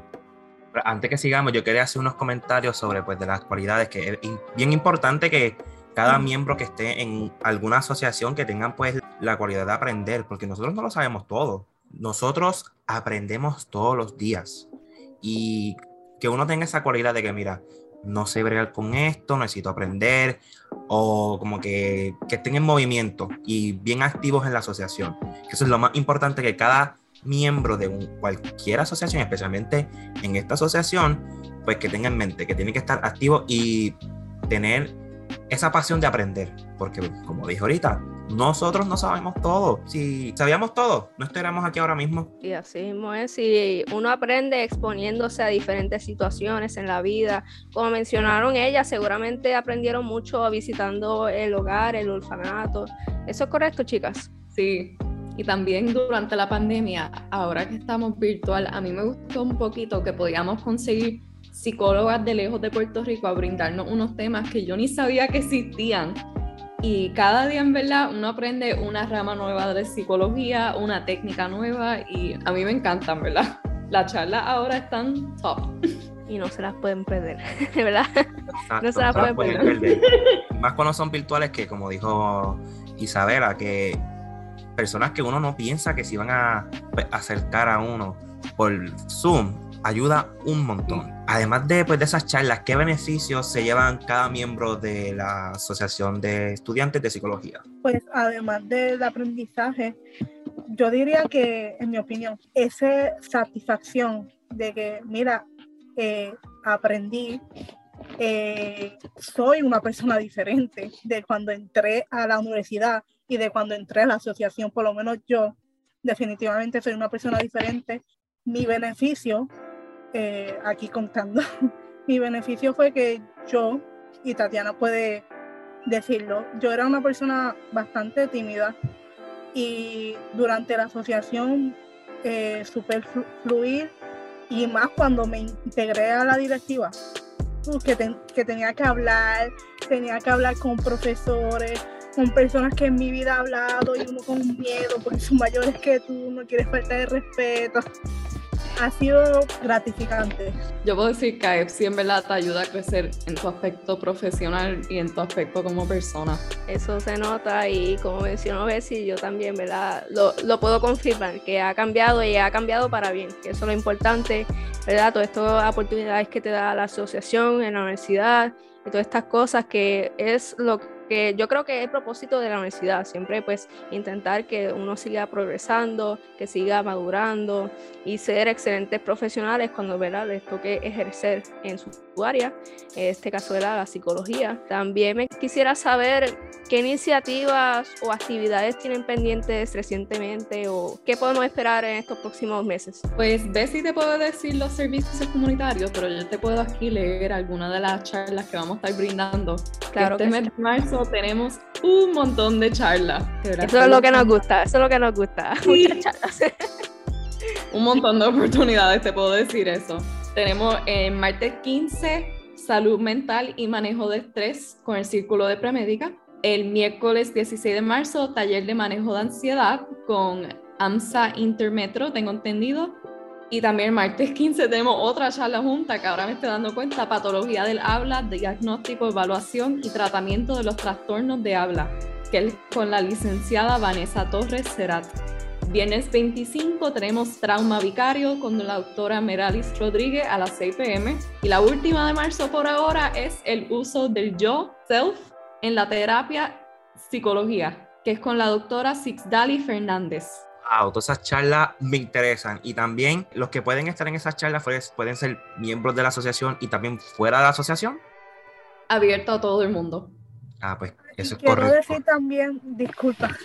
Antes 0.86 1.10
que 1.10 1.18
sigamos, 1.18 1.52
yo 1.52 1.64
quería 1.64 1.84
hacer 1.84 2.00
unos 2.00 2.14
comentarios 2.14 2.78
sobre 2.78 3.04
pues, 3.04 3.20
de 3.20 3.26
las 3.26 3.42
cualidades, 3.42 3.90
que 3.90 4.08
es 4.10 4.20
bien 4.56 4.72
importante 4.72 5.30
que 5.30 5.58
cada 6.00 6.18
miembro 6.18 6.56
que 6.56 6.64
esté 6.64 7.02
en 7.02 7.34
alguna 7.44 7.80
asociación 7.80 8.34
que 8.34 8.46
tengan 8.46 8.78
pues 8.78 9.02
la 9.20 9.38
cualidad 9.38 9.66
de 9.66 9.74
aprender, 9.74 10.26
porque 10.26 10.48
nosotros 10.48 10.74
no 10.74 10.82
lo 10.82 10.90
sabemos 10.90 11.28
todo. 11.28 11.66
Nosotros 11.92 12.72
aprendemos 12.88 13.68
todos 13.68 13.98
los 13.98 14.16
días. 14.18 14.70
Y 15.22 15.76
que 16.22 16.30
uno 16.30 16.48
tenga 16.48 16.64
esa 16.64 16.84
cualidad 16.84 17.14
de 17.14 17.22
que, 17.22 17.34
mira, 17.34 17.62
no 18.06 18.26
sé 18.26 18.44
bregar 18.44 18.72
con 18.72 18.94
esto, 18.94 19.36
necesito 19.38 19.70
aprender, 19.70 20.40
o 20.88 21.38
como 21.38 21.60
que, 21.60 22.16
que 22.30 22.36
estén 22.36 22.56
en 22.56 22.64
movimiento 22.64 23.28
y 23.46 23.74
bien 23.74 24.02
activos 24.02 24.46
en 24.46 24.54
la 24.54 24.60
asociación. 24.60 25.18
Eso 25.52 25.66
es 25.66 25.70
lo 25.70 25.78
más 25.80 25.92
importante 25.96 26.42
que 26.42 26.56
cada 26.56 26.96
miembro 27.26 27.76
de 27.76 27.90
un- 27.90 28.08
cualquier 28.22 28.80
asociación, 28.80 29.22
especialmente 29.22 29.90
en 30.24 30.38
esta 30.38 30.54
asociación, 30.54 31.22
pues 31.66 31.76
que 31.76 31.90
tenga 31.90 32.08
en 32.08 32.18
mente 32.18 32.48
que 32.48 32.56
tiene 32.56 32.72
que 32.72 32.80
estar 32.80 33.02
activo 33.04 33.44
y 33.50 33.94
tener 34.48 34.96
esa 35.50 35.72
pasión 35.72 36.00
de 36.00 36.08
aprender, 36.08 36.52
porque 36.78 37.02
como 37.26 37.48
dije 37.48 37.62
ahorita, 37.62 38.02
nosotros 38.30 38.88
no 38.88 38.96
sabemos 38.96 39.34
todo. 39.42 39.82
Si 39.86 40.34
sabíamos 40.36 40.74
todo, 40.74 41.10
no 41.18 41.26
estaríamos 41.26 41.66
aquí 41.66 41.80
ahora 41.80 41.96
mismo. 41.96 42.38
Y 42.42 42.54
así 42.54 42.80
mismo 42.80 43.14
es, 43.14 43.38
y 43.40 43.84
uno 43.94 44.10
aprende 44.10 44.64
exponiéndose 44.64 45.42
a 45.42 45.48
diferentes 45.48 46.04
situaciones 46.04 46.78
en 46.78 46.88
la 46.88 47.02
vida. 47.02 47.44
Como 47.74 47.90
mencionaron 47.90 48.56
ellas, 48.56 48.88
seguramente 48.88 49.56
aprendieron 49.56 50.06
mucho 50.06 50.50
visitando 50.52 51.28
el 51.28 51.54
hogar, 51.54 51.96
el 51.96 52.10
orfanato. 52.10 52.86
¿Eso 53.28 53.46
es 53.46 53.50
correcto, 53.50 53.84
chicas? 53.84 54.32
Sí, 54.50 54.96
y 55.38 55.44
también 55.44 55.94
durante 55.94 56.36
la 56.36 56.50
pandemia, 56.50 57.12
ahora 57.32 57.68
que 57.68 57.76
estamos 57.76 58.18
virtual, 58.20 58.68
a 58.72 58.82
mí 58.82 58.92
me 58.92 59.04
gustó 59.04 59.44
un 59.44 59.58
poquito 59.58 60.04
que 60.04 60.14
podíamos 60.14 60.62
conseguir 60.64 61.22
psicólogas 61.52 62.24
de 62.24 62.34
lejos 62.34 62.62
de 62.62 62.72
Puerto 62.72 63.04
Rico 63.04 63.28
a 63.28 63.34
brindarnos 63.34 63.88
unos 63.90 64.16
temas 64.16 64.50
que 64.50 64.66
yo 64.66 64.78
ni 64.78 64.88
sabía 64.88 65.28
que 65.28 65.40
existían. 65.40 66.14
Y 66.82 67.10
cada 67.10 67.48
día, 67.48 67.60
en 67.60 67.74
verdad, 67.74 68.10
uno 68.16 68.30
aprende 68.30 68.74
una 68.76 69.06
rama 69.06 69.36
nueva 69.36 69.74
de 69.74 69.84
psicología, 69.84 70.76
una 70.78 71.06
técnica 71.06 71.50
nueva, 71.50 72.00
y 72.10 72.36
a 72.46 72.52
mí 72.54 72.64
me 72.64 72.72
encantan, 72.72 73.22
¿verdad? 73.22 73.60
Las 73.90 74.14
charlas 74.14 74.44
ahora 74.46 74.78
están 74.78 75.36
top. 75.38 75.60
Y 76.30 76.38
no 76.38 76.48
se 76.48 76.62
las 76.62 76.74
pueden 76.76 77.04
perder, 77.04 77.38
¿verdad? 77.76 78.06
Exacto, 78.16 78.82
No 78.82 78.92
se 78.92 79.00
la 79.00 79.06
las 79.08 79.16
pueden 79.16 79.36
pueden 79.36 79.58
perder. 79.58 80.02
Más 80.62 80.74
cuando 80.74 80.94
son 80.94 81.12
virtuales 81.12 81.50
que, 81.50 81.68
como 81.68 81.90
dijo 81.90 82.58
Isabela, 82.98 83.58
que 83.58 84.00
personas 84.78 85.12
que 85.12 85.22
uno 85.22 85.42
no 85.42 85.58
piensa 85.58 85.96
que 85.96 86.06
se 86.06 86.14
iban 86.14 86.30
a 86.30 86.70
acercar 87.12 87.68
a 87.68 87.80
uno 87.80 88.16
por 88.56 88.72
Zoom 89.10 89.69
ayuda 89.84 90.34
un 90.46 90.66
montón. 90.66 91.12
Además 91.28 91.68
de, 91.68 91.86
pues, 91.86 92.00
de 92.00 92.06
esas 92.06 92.26
charlas, 92.26 92.62
¿qué 92.66 92.76
beneficios 92.76 93.52
se 93.52 93.64
llevan 93.64 94.00
cada 94.06 94.30
miembro 94.30 94.76
de 94.76 95.14
la 95.14 95.52
Asociación 95.52 96.20
de 96.20 96.54
Estudiantes 96.54 97.02
de 97.02 97.10
Psicología? 97.10 97.62
Pues 97.82 98.04
además 98.14 98.68
del 98.68 99.02
aprendizaje, 99.04 99.96
yo 100.70 100.90
diría 100.90 101.24
que, 101.30 101.78
en 101.80 101.92
mi 101.92 101.98
opinión, 101.98 102.40
esa 102.54 103.22
satisfacción 103.22 104.32
de 104.50 104.74
que, 104.74 105.02
mira, 105.06 105.46
eh, 105.96 106.34
aprendí, 106.64 107.40
eh, 108.18 108.98
soy 109.18 109.62
una 109.62 109.82
persona 109.82 110.18
diferente 110.18 110.92
de 111.04 111.24
cuando 111.24 111.52
entré 111.52 112.08
a 112.10 112.28
la 112.28 112.40
universidad 112.40 113.04
y 113.28 113.38
de 113.38 113.50
cuando 113.50 113.76
entré 113.76 114.02
a 114.02 114.08
la 114.08 114.16
asociación, 114.16 114.72
por 114.72 114.84
lo 114.84 114.94
menos 114.94 115.18
yo 115.28 115.56
definitivamente 116.02 116.82
soy 116.82 116.94
una 116.94 117.10
persona 117.10 117.38
diferente. 117.38 118.04
Mi 118.46 118.66
beneficio, 118.66 119.48
eh, 120.14 120.58
aquí 120.66 120.88
contando, 120.88 121.42
mi 122.08 122.20
beneficio 122.20 122.74
fue 122.74 122.92
que 122.92 123.22
yo, 123.48 123.80
y 124.24 124.34
Tatiana 124.34 124.74
puede 124.74 125.24
decirlo, 125.86 126.46
yo 126.60 126.72
era 126.72 126.86
una 126.86 127.02
persona 127.02 127.56
bastante 127.72 128.28
tímida 128.28 128.76
y 129.54 130.16
durante 130.34 130.76
la 130.78 130.84
asociación 130.84 131.76
eh, 132.24 132.64
fluir 133.44 133.90
y 134.50 134.68
más 134.68 134.90
cuando 134.90 135.26
me 135.26 135.40
integré 135.40 136.12
a 136.12 136.26
la 136.26 136.38
directiva, 136.38 136.92
uh, 137.68 137.80
que, 137.80 137.96
ten- 137.96 138.18
que 138.34 138.44
tenía 138.44 138.74
que 138.74 138.84
hablar, 138.84 139.50
tenía 139.88 140.20
que 140.20 140.30
hablar 140.30 140.56
con 140.58 140.76
profesores, 140.78 141.86
con 142.16 142.30
personas 142.34 142.74
que 142.76 142.86
en 142.88 142.96
mi 142.96 143.12
vida 143.12 143.36
he 143.36 143.40
hablado 143.40 143.96
y 143.96 144.02
uno 144.08 144.20
con 144.26 144.40
miedo 144.58 144.96
porque 145.04 145.20
son 145.20 145.38
mayores 145.38 145.78
que 145.80 146.00
tú, 146.02 146.30
no 146.32 146.46
quieres 146.46 146.68
falta 146.68 146.96
de 146.96 147.06
respeto. 147.06 147.80
Ha 148.80 148.90
sido 148.92 149.42
gratificante. 149.62 150.54
Yo 150.86 150.96
puedo 150.96 151.10
decir 151.10 151.38
que 151.38 151.46
AEPSI 151.46 151.86
en 151.86 151.96
verdad 151.98 152.24
te 152.26 152.34
ayuda 152.34 152.62
a 152.62 152.66
crecer 152.66 153.12
en 153.26 153.36
tu 153.36 153.50
aspecto 153.50 154.00
profesional 154.00 154.82
y 154.90 155.00
en 155.00 155.14
tu 155.14 155.20
aspecto 155.20 155.62
como 155.64 155.86
persona. 155.86 156.38
Eso 156.68 157.00
se 157.02 157.18
nota 157.18 157.68
y 157.68 157.98
como 157.98 158.22
mencionó 158.22 158.66
Bessie, 158.66 159.06
yo 159.06 159.16
también, 159.16 159.56
¿verdad? 159.56 160.06
Lo, 160.12 160.34
lo 160.46 160.60
puedo 160.62 160.80
confirmar, 160.80 161.42
que 161.42 161.60
ha 161.60 161.74
cambiado 161.74 162.24
y 162.24 162.38
ha 162.38 162.52
cambiado 162.52 162.90
para 162.90 163.12
bien, 163.12 163.30
que 163.44 163.50
eso 163.50 163.66
es 163.66 163.68
lo 163.68 163.74
importante, 163.74 164.46
¿verdad? 164.88 165.12
Todas 165.12 165.28
estas 165.28 165.70
oportunidades 165.70 166.30
que 166.30 166.40
te 166.40 166.50
da 166.50 166.74
la 166.74 166.84
asociación 166.84 167.62
en 167.62 167.74
la 167.74 167.82
universidad 167.82 168.54
y 168.86 168.90
todas 168.90 169.08
estas 169.08 169.26
cosas 169.26 169.66
que 169.66 170.14
es 170.18 170.56
lo 170.58 170.80
que 170.80 170.99
yo 171.36 171.48
creo 171.48 171.66
que 171.66 171.80
es 171.80 171.84
el 171.86 171.90
propósito 171.90 172.40
de 172.40 172.50
la 172.50 172.56
universidad, 172.56 173.06
siempre 173.06 173.42
pues 173.42 173.68
intentar 173.92 174.46
que 174.46 174.72
uno 174.72 174.96
siga 174.96 175.26
progresando, 175.28 176.20
que 176.38 176.48
siga 176.48 176.84
madurando 176.84 177.70
y 178.06 178.18
ser 178.18 178.48
excelentes 178.48 179.00
profesionales 179.00 179.72
cuando 179.72 179.98
¿verdad? 179.98 180.28
les 180.28 180.44
toque 180.46 180.80
ejercer 180.84 181.44
en 181.64 181.78
su 181.78 181.90
área, 182.24 182.54
en 182.96 183.08
este 183.10 183.32
caso 183.32 183.56
era 183.56 183.76
la 183.76 183.86
psicología. 183.86 184.62
También 184.68 185.18
me 185.18 185.28
quisiera 185.28 185.76
saber 185.76 186.38
qué 186.70 186.80
iniciativas 186.80 187.90
o 188.02 188.12
actividades 188.12 188.78
tienen 188.78 189.04
pendientes 189.04 189.74
recientemente 189.74 190.68
o 190.68 191.00
qué 191.06 191.18
podemos 191.18 191.44
esperar 191.44 191.84
en 191.84 191.98
estos 191.98 192.20
próximos 192.20 192.64
meses. 192.64 193.02
Pues 193.16 193.52
Bessie 193.52 193.82
te 193.82 193.94
puedo 193.94 194.18
decir 194.18 194.56
los 194.56 194.72
servicios 194.72 195.28
comunitarios, 195.30 195.92
pero 195.92 196.08
yo 196.08 196.26
te 196.28 196.38
puedo 196.38 196.62
aquí 196.62 196.90
leer 196.90 197.34
algunas 197.34 197.74
de 197.74 197.80
las 197.80 198.04
charlas 198.04 198.48
que 198.48 198.58
vamos 198.58 198.78
a 198.78 198.88
estar 198.88 199.02
brindando. 199.02 199.56
Claro 199.92 200.16
este 200.16 200.26
que 200.26 200.30
mes 200.30 200.44
sí. 200.44 200.52
de 200.56 200.64
marzo 200.64 201.04
tenemos 201.12 201.60
un 201.82 202.14
montón 202.14 202.60
de 202.60 202.72
charlas. 202.72 203.24
Verdad, 203.44 203.66
Eso 203.66 203.82
es 203.82 203.88
lo 203.88 204.02
que 204.02 204.12
nos 204.12 204.26
gusta, 204.26 204.64
eso 204.64 204.78
es 204.78 204.84
lo 204.84 204.90
que 204.90 205.00
nos 205.00 205.14
gusta. 205.14 205.54
Sí. 205.64 205.88
Muchas 205.94 206.04
charlas. 206.04 206.40
un 207.74 207.84
montón 207.84 208.20
de 208.20 208.26
oportunidades, 208.26 209.02
te 209.02 209.12
puedo 209.12 209.32
decir 209.32 209.68
eso. 209.68 209.98
Tenemos 210.40 210.78
en 210.86 211.20
martes 211.20 211.56
15 211.64 212.56
salud 212.56 212.98
mental 212.98 213.54
y 213.58 213.68
manejo 213.68 214.08
de 214.08 214.20
estrés 214.20 214.80
con 214.86 214.96
el 214.96 215.04
Círculo 215.04 215.46
de 215.48 215.58
Premédica. 215.58 216.14
El 216.44 216.70
miércoles 216.70 217.34
16 217.34 217.76
de 217.76 217.82
marzo, 217.82 218.34
taller 218.34 218.66
de 218.66 218.74
manejo 218.74 219.14
de 219.14 219.20
ansiedad 219.20 219.86
con 220.08 220.48
AMSA 220.80 221.34
Intermetro, 221.36 222.14
tengo 222.14 222.32
entendido. 222.32 222.96
Y 223.50 223.60
también 223.60 223.90
el 223.90 223.96
martes 223.96 224.32
15 224.32 224.70
tenemos 224.70 224.96
otra 224.98 225.30
charla 225.30 225.60
junta 225.60 226.00
que 226.00 226.08
ahora 226.08 226.26
me 226.26 226.32
estoy 226.32 226.48
dando 226.48 226.74
cuenta, 226.74 227.10
patología 227.10 227.66
del 227.66 227.80
habla, 227.80 228.22
diagnóstico, 228.22 229.10
evaluación 229.10 229.82
y 229.84 229.90
tratamiento 229.90 230.56
de 230.56 230.64
los 230.64 230.78
trastornos 230.78 231.44
de 231.44 231.58
habla, 231.58 231.92
que 232.32 232.38
es 232.38 232.56
con 232.74 232.92
la 232.92 233.02
licenciada 233.02 233.78
Vanessa 233.78 234.30
Torres 234.30 234.74
Cerat. 234.74 235.06
Viernes 235.70 236.10
25 236.12 236.94
tenemos 236.94 237.40
trauma 237.40 237.80
vicario 237.80 238.40
con 238.40 238.58
la 238.58 238.80
doctora 238.80 239.22
Meralis 239.22 239.78
Rodríguez 239.78 240.26
a 240.28 240.40
las 240.40 240.50
6 240.58 240.78
pm. 240.78 241.16
Y 241.44 241.48
la 241.48 241.62
última 241.62 242.08
de 242.08 242.14
marzo 242.14 242.50
por 242.50 242.66
ahora 242.66 243.10
es 243.10 243.40
el 243.46 243.68
uso 243.70 244.10
del 244.10 244.36
yo, 244.36 244.76
self, 244.88 245.16
en 245.62 245.76
la 245.76 245.88
terapia 245.88 246.60
psicología, 246.96 247.88
que 248.04 248.10
es 248.10 248.20
con 248.20 248.40
la 248.40 248.48
doctora 248.48 248.96
Sixdali 248.96 249.60
Fernández. 249.60 250.26
Wow, 250.72 250.92
todas 250.92 251.06
esas 251.06 251.22
charlas 251.22 251.70
me 251.80 251.98
interesan. 251.98 252.60
Y 252.64 252.74
también 252.74 253.28
los 253.36 253.50
que 253.50 253.62
pueden 253.62 253.88
estar 253.88 254.08
en 254.08 254.16
esas 254.16 254.38
charlas 254.38 254.64
pues, 254.64 254.92
pueden 254.96 255.16
ser 255.16 255.38
miembros 255.60 255.94
de 255.96 256.02
la 256.02 256.08
asociación 256.08 256.58
y 256.62 256.68
también 256.68 257.00
fuera 257.00 257.38
de 257.38 257.44
la 257.44 257.50
asociación. 257.50 258.00
Abierto 258.88 259.34
a 259.34 259.40
todo 259.40 259.62
el 259.62 259.70
mundo. 259.70 260.10
Ah, 260.62 260.80
pues 260.80 260.94
eso 261.22 261.36
es 261.36 261.40
Quiero 261.40 261.56
correcto. 261.56 261.76
decir 261.94 262.04
también, 262.06 262.60
disculpa, 262.64 263.36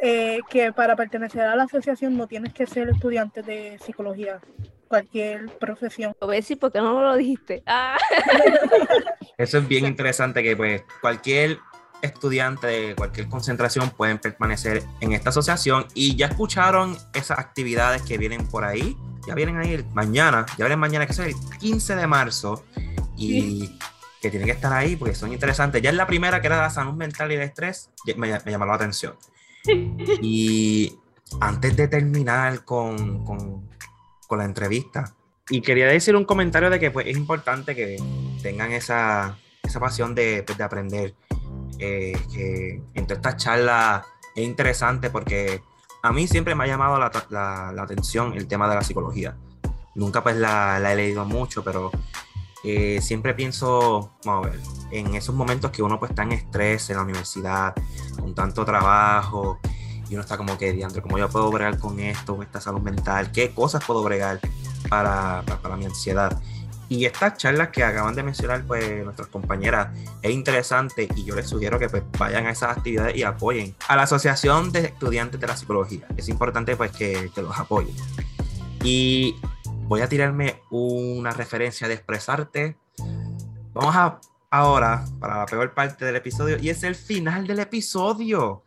eh, 0.00 0.40
que 0.50 0.72
para 0.72 0.94
pertenecer 0.96 1.42
a 1.42 1.56
la 1.56 1.64
asociación 1.64 2.16
no 2.16 2.26
tienes 2.26 2.52
que 2.52 2.66
ser 2.66 2.88
estudiante 2.88 3.42
de 3.42 3.78
psicología, 3.84 4.40
cualquier 4.88 5.46
profesión. 5.58 6.14
A 6.20 6.26
ver 6.26 6.42
si, 6.42 6.56
¿por 6.56 6.70
qué 6.72 6.78
no 6.80 6.94
me 6.96 7.02
lo 7.02 7.16
dijiste? 7.16 7.62
Ah. 7.66 7.96
Eso 9.38 9.58
es 9.58 9.68
bien 9.68 9.86
interesante 9.86 10.42
que 10.42 10.56
pues 10.56 10.82
cualquier 11.00 11.58
estudiante 12.02 12.66
de 12.66 12.94
cualquier 12.96 13.28
concentración 13.28 13.90
pueden 13.90 14.18
permanecer 14.18 14.82
en 15.00 15.12
esta 15.12 15.30
asociación 15.30 15.86
y 15.94 16.16
ya 16.16 16.26
escucharon 16.26 16.96
esas 17.14 17.38
actividades 17.38 18.02
que 18.02 18.18
vienen 18.18 18.46
por 18.48 18.64
ahí. 18.64 18.96
Ya 19.26 19.34
vienen 19.36 19.56
ahí 19.58 19.72
el- 19.74 19.84
mañana, 19.94 20.44
ya 20.58 20.64
vienen 20.64 20.80
mañana, 20.80 21.06
que 21.06 21.12
es 21.12 21.18
el 21.20 21.34
15 21.60 21.94
de 21.94 22.06
marzo 22.08 22.64
y 23.16 23.78
que 24.22 24.30
tienen 24.30 24.46
que 24.46 24.52
estar 24.52 24.72
ahí 24.72 24.96
porque 24.96 25.14
son 25.14 25.32
interesantes. 25.32 25.82
Ya 25.82 25.90
es 25.90 25.96
la 25.96 26.06
primera 26.06 26.40
que 26.40 26.46
era 26.46 26.62
la 26.62 26.70
salud 26.70 26.94
mental 26.94 27.30
y 27.32 27.34
el 27.34 27.42
estrés, 27.42 27.90
me, 28.16 28.28
me 28.44 28.50
llamó 28.50 28.64
la 28.64 28.74
atención. 28.74 29.14
Y 30.22 30.96
antes 31.40 31.76
de 31.76 31.88
terminar 31.88 32.64
con, 32.64 33.24
con, 33.24 33.68
con 34.28 34.38
la 34.38 34.44
entrevista, 34.44 35.14
y 35.50 35.60
quería 35.60 35.86
decir 35.86 36.14
un 36.16 36.24
comentario 36.24 36.70
de 36.70 36.78
que 36.78 36.90
pues, 36.90 37.06
es 37.06 37.16
importante 37.16 37.74
que 37.74 37.96
tengan 38.42 38.72
esa, 38.72 39.36
esa 39.62 39.80
pasión 39.80 40.14
de, 40.14 40.42
pues, 40.46 40.56
de 40.56 40.64
aprender. 40.64 41.14
eh, 41.78 42.12
que 42.32 42.80
entre 42.94 43.16
estas 43.16 43.36
charlas 43.38 44.04
es 44.36 44.44
interesante 44.44 45.10
porque 45.10 45.60
a 46.02 46.12
mí 46.12 46.28
siempre 46.28 46.54
me 46.54 46.64
ha 46.64 46.66
llamado 46.68 46.98
la, 46.98 47.10
la- 47.30 47.72
la 47.74 47.82
atención 47.82 48.34
el 48.34 48.46
tema 48.46 48.68
de 48.68 48.76
la 48.76 48.82
psicología. 48.82 49.36
Nunca 49.94 50.22
pues 50.22 50.36
la, 50.36 50.78
la 50.78 50.92
he 50.92 50.96
leído 50.96 51.24
mucho, 51.24 51.62
pero 51.64 51.90
eh, 52.64 53.00
siempre 53.02 53.34
pienso, 53.34 54.12
vamos 54.24 54.46
a 54.46 54.50
ver, 54.50 54.60
en 54.90 55.14
esos 55.14 55.34
momentos 55.34 55.70
que 55.70 55.82
uno 55.82 55.98
pues 55.98 56.10
está 56.10 56.22
en 56.22 56.32
estrés 56.32 56.90
en 56.90 56.96
la 56.96 57.02
universidad, 57.02 57.74
con 58.20 58.34
tanto 58.34 58.64
trabajo, 58.64 59.58
y 60.08 60.14
uno 60.14 60.22
está 60.22 60.36
como 60.36 60.58
que, 60.58 60.72
diantre, 60.72 61.02
¿cómo 61.02 61.18
yo 61.18 61.28
puedo 61.28 61.50
bregar 61.50 61.78
con 61.78 61.98
esto, 61.98 62.36
con 62.36 62.44
esta 62.44 62.60
salud 62.60 62.80
mental? 62.80 63.32
¿Qué 63.32 63.52
cosas 63.52 63.82
puedo 63.84 64.02
bregar 64.02 64.40
para, 64.88 65.42
para, 65.46 65.60
para 65.60 65.76
mi 65.76 65.86
ansiedad? 65.86 66.40
Y 66.88 67.06
estas 67.06 67.38
charlas 67.38 67.68
que 67.68 67.82
acaban 67.82 68.14
de 68.14 68.22
mencionar 68.22 68.64
pues 68.66 69.02
nuestras 69.02 69.28
compañeras 69.28 69.88
es 70.20 70.30
interesante 70.30 71.08
y 71.16 71.24
yo 71.24 71.34
les 71.34 71.48
sugiero 71.48 71.78
que 71.78 71.88
pues 71.88 72.02
vayan 72.18 72.46
a 72.46 72.50
esas 72.50 72.76
actividades 72.76 73.16
y 73.16 73.22
apoyen 73.22 73.74
a 73.88 73.96
la 73.96 74.02
Asociación 74.02 74.72
de 74.72 74.80
Estudiantes 74.80 75.40
de 75.40 75.46
la 75.46 75.56
Psicología. 75.56 76.06
Es 76.18 76.28
importante 76.28 76.76
pues 76.76 76.92
que, 76.92 77.30
que 77.34 77.40
los 77.40 77.58
apoyen. 77.58 77.96
Y 78.84 79.36
voy 79.92 80.00
a 80.00 80.08
tirarme 80.08 80.62
una 80.70 81.32
referencia 81.32 81.86
de 81.86 81.92
expresarte. 81.92 82.78
Vamos 83.74 83.94
a 83.94 84.20
ahora 84.50 85.04
para 85.20 85.36
la 85.36 85.44
peor 85.44 85.74
parte 85.74 86.06
del 86.06 86.16
episodio 86.16 86.56
y 86.58 86.70
es 86.70 86.82
el 86.82 86.94
final 86.94 87.46
del 87.46 87.58
episodio. 87.58 88.62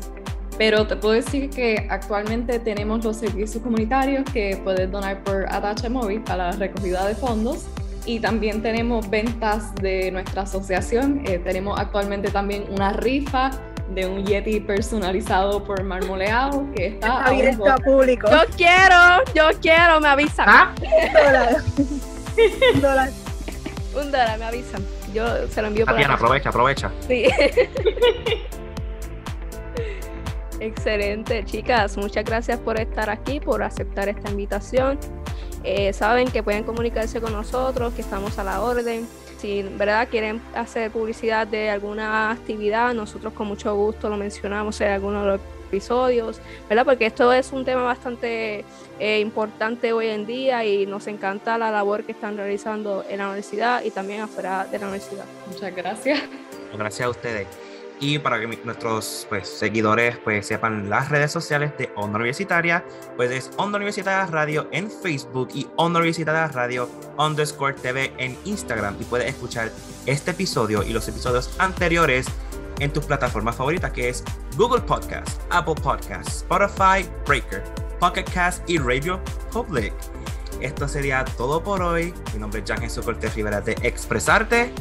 Pero 0.57 0.87
te 0.87 0.95
puedo 0.95 1.13
decir 1.13 1.49
que 1.51 1.87
actualmente 1.89 2.59
tenemos 2.59 3.03
los 3.03 3.17
servicios 3.17 3.61
comunitarios 3.61 4.23
que 4.31 4.59
puedes 4.63 4.91
donar 4.91 5.23
por 5.23 5.45
Atache 5.53 5.87
Móvil 5.87 6.21
para 6.21 6.51
la 6.51 6.57
recogida 6.57 7.05
de 7.05 7.13
fondos. 7.13 7.65
Y 8.07 8.21
también 8.21 8.61
tenemos 8.61 9.09
ventas 9.09 9.75
de 9.75 10.09
nuestra 10.11 10.43
asociación. 10.43 11.23
Eh, 11.27 11.39
tenemos 11.39 11.77
actualmente 11.77 12.31
también 12.31 12.65
una 12.69 12.93
rifa 12.93 13.51
de 13.93 14.07
un 14.07 14.25
Yeti 14.25 14.61
personalizado 14.61 15.61
por 15.65 15.83
Marmoleado 15.83 16.65
que 16.73 16.87
está 16.87 17.17
un 17.17 17.27
abierto 17.27 17.69
a 17.69 17.75
público. 17.75 18.29
Yo 18.31 18.39
quiero, 18.55 18.95
yo 19.35 19.49
quiero, 19.61 19.99
me 19.99 20.07
avisan. 20.07 20.73
Dólar. 21.13 21.57
Dólar. 22.81 23.09
Un 23.93 24.11
dólar, 24.11 24.39
me 24.39 24.45
avisan. 24.45 24.85
Yo 25.13 25.45
se 25.49 25.61
lo 25.61 25.67
envío 25.67 25.85
Tatiana, 25.85 26.13
aprovecha, 26.13 26.47
aprovecha. 26.47 26.89
Sí. 27.07 27.25
Excelente, 30.61 31.43
chicas. 31.43 31.97
Muchas 31.97 32.23
gracias 32.23 32.57
por 32.59 32.79
estar 32.79 33.09
aquí, 33.09 33.41
por 33.41 33.63
aceptar 33.63 34.07
esta 34.07 34.31
invitación. 34.31 34.97
Eh, 35.63 35.93
saben 35.93 36.29
que 36.29 36.43
pueden 36.43 36.63
comunicarse 36.63 37.19
con 37.19 37.33
nosotros, 37.33 37.93
que 37.93 38.01
estamos 38.01 38.37
a 38.39 38.43
la 38.43 38.61
orden. 38.61 39.07
Si 39.39 39.61
verdad 39.61 40.07
quieren 40.09 40.41
hacer 40.55 40.91
publicidad 40.91 41.45
de 41.45 41.69
alguna 41.69 42.31
actividad, 42.31 42.93
nosotros 42.93 43.33
con 43.33 43.47
mucho 43.47 43.75
gusto 43.75 44.09
lo 44.09 44.17
mencionamos 44.17 44.81
en 44.81 44.89
algunos 44.89 45.23
de 45.23 45.31
los 45.31 45.41
episodios, 45.67 46.39
¿verdad? 46.69 46.85
Porque 46.85 47.05
esto 47.05 47.31
es 47.33 47.51
un 47.51 47.65
tema 47.65 47.83
bastante 47.83 48.63
eh, 48.99 49.19
importante 49.19 49.93
hoy 49.93 50.07
en 50.07 50.25
día 50.25 50.65
y 50.65 50.85
nos 50.85 51.07
encanta 51.07 51.57
la 51.57 51.69
labor 51.69 52.03
que 52.03 52.13
están 52.13 52.37
realizando 52.37 53.05
en 53.07 53.19
la 53.19 53.25
universidad 53.25 53.83
y 53.83 53.91
también 53.91 54.21
afuera 54.21 54.65
de 54.65 54.79
la 54.79 54.87
universidad. 54.87 55.25
Muchas 55.51 55.75
gracias. 55.75 56.21
Gracias 56.75 57.05
a 57.05 57.09
ustedes. 57.09 57.66
Y 57.99 58.19
para 58.19 58.39
que 58.39 58.47
nuestros 58.63 59.25
pues, 59.27 59.47
seguidores 59.49 60.17
pues, 60.17 60.45
sepan 60.45 60.89
las 60.89 61.09
redes 61.09 61.31
sociales 61.31 61.71
de 61.77 61.91
Onda 61.95 62.17
Universitaria, 62.17 62.85
pues 63.15 63.31
es 63.31 63.51
Onda 63.57 63.77
Universitaria 63.77 64.25
Radio 64.27 64.67
en 64.71 64.91
Facebook 64.91 65.49
y 65.53 65.67
Onda 65.77 65.99
Universitaria 65.99 66.47
Radio 66.47 66.89
underscore 67.17 67.73
TV 67.73 68.13
en 68.19 68.37
Instagram. 68.45 68.95
Y 68.99 69.03
puedes 69.05 69.27
escuchar 69.27 69.71
este 70.05 70.31
episodio 70.31 70.83
y 70.83 70.93
los 70.93 71.07
episodios 71.07 71.55
anteriores 71.57 72.27
en 72.79 72.93
tus 72.93 73.05
plataformas 73.05 73.55
favoritas, 73.55 73.91
que 73.91 74.09
es 74.09 74.23
Google 74.55 74.81
Podcast, 74.81 75.41
Apple 75.49 75.75
Podcast, 75.81 76.27
Spotify, 76.27 77.09
Breaker, 77.25 77.63
Pocket 77.99 78.25
Cast 78.25 78.67
y 78.69 78.77
Radio 78.77 79.19
Public. 79.51 79.93
Esto 80.61 80.87
sería 80.87 81.25
todo 81.25 81.63
por 81.63 81.81
hoy. 81.81 82.13
Mi 82.33 82.39
nombre 82.39 82.61
es 82.61 82.69
Jan 82.69 82.81
Jesús 82.81 83.05
Rivera 83.35 83.61
de 83.61 83.73
Expresarte. 83.81 84.71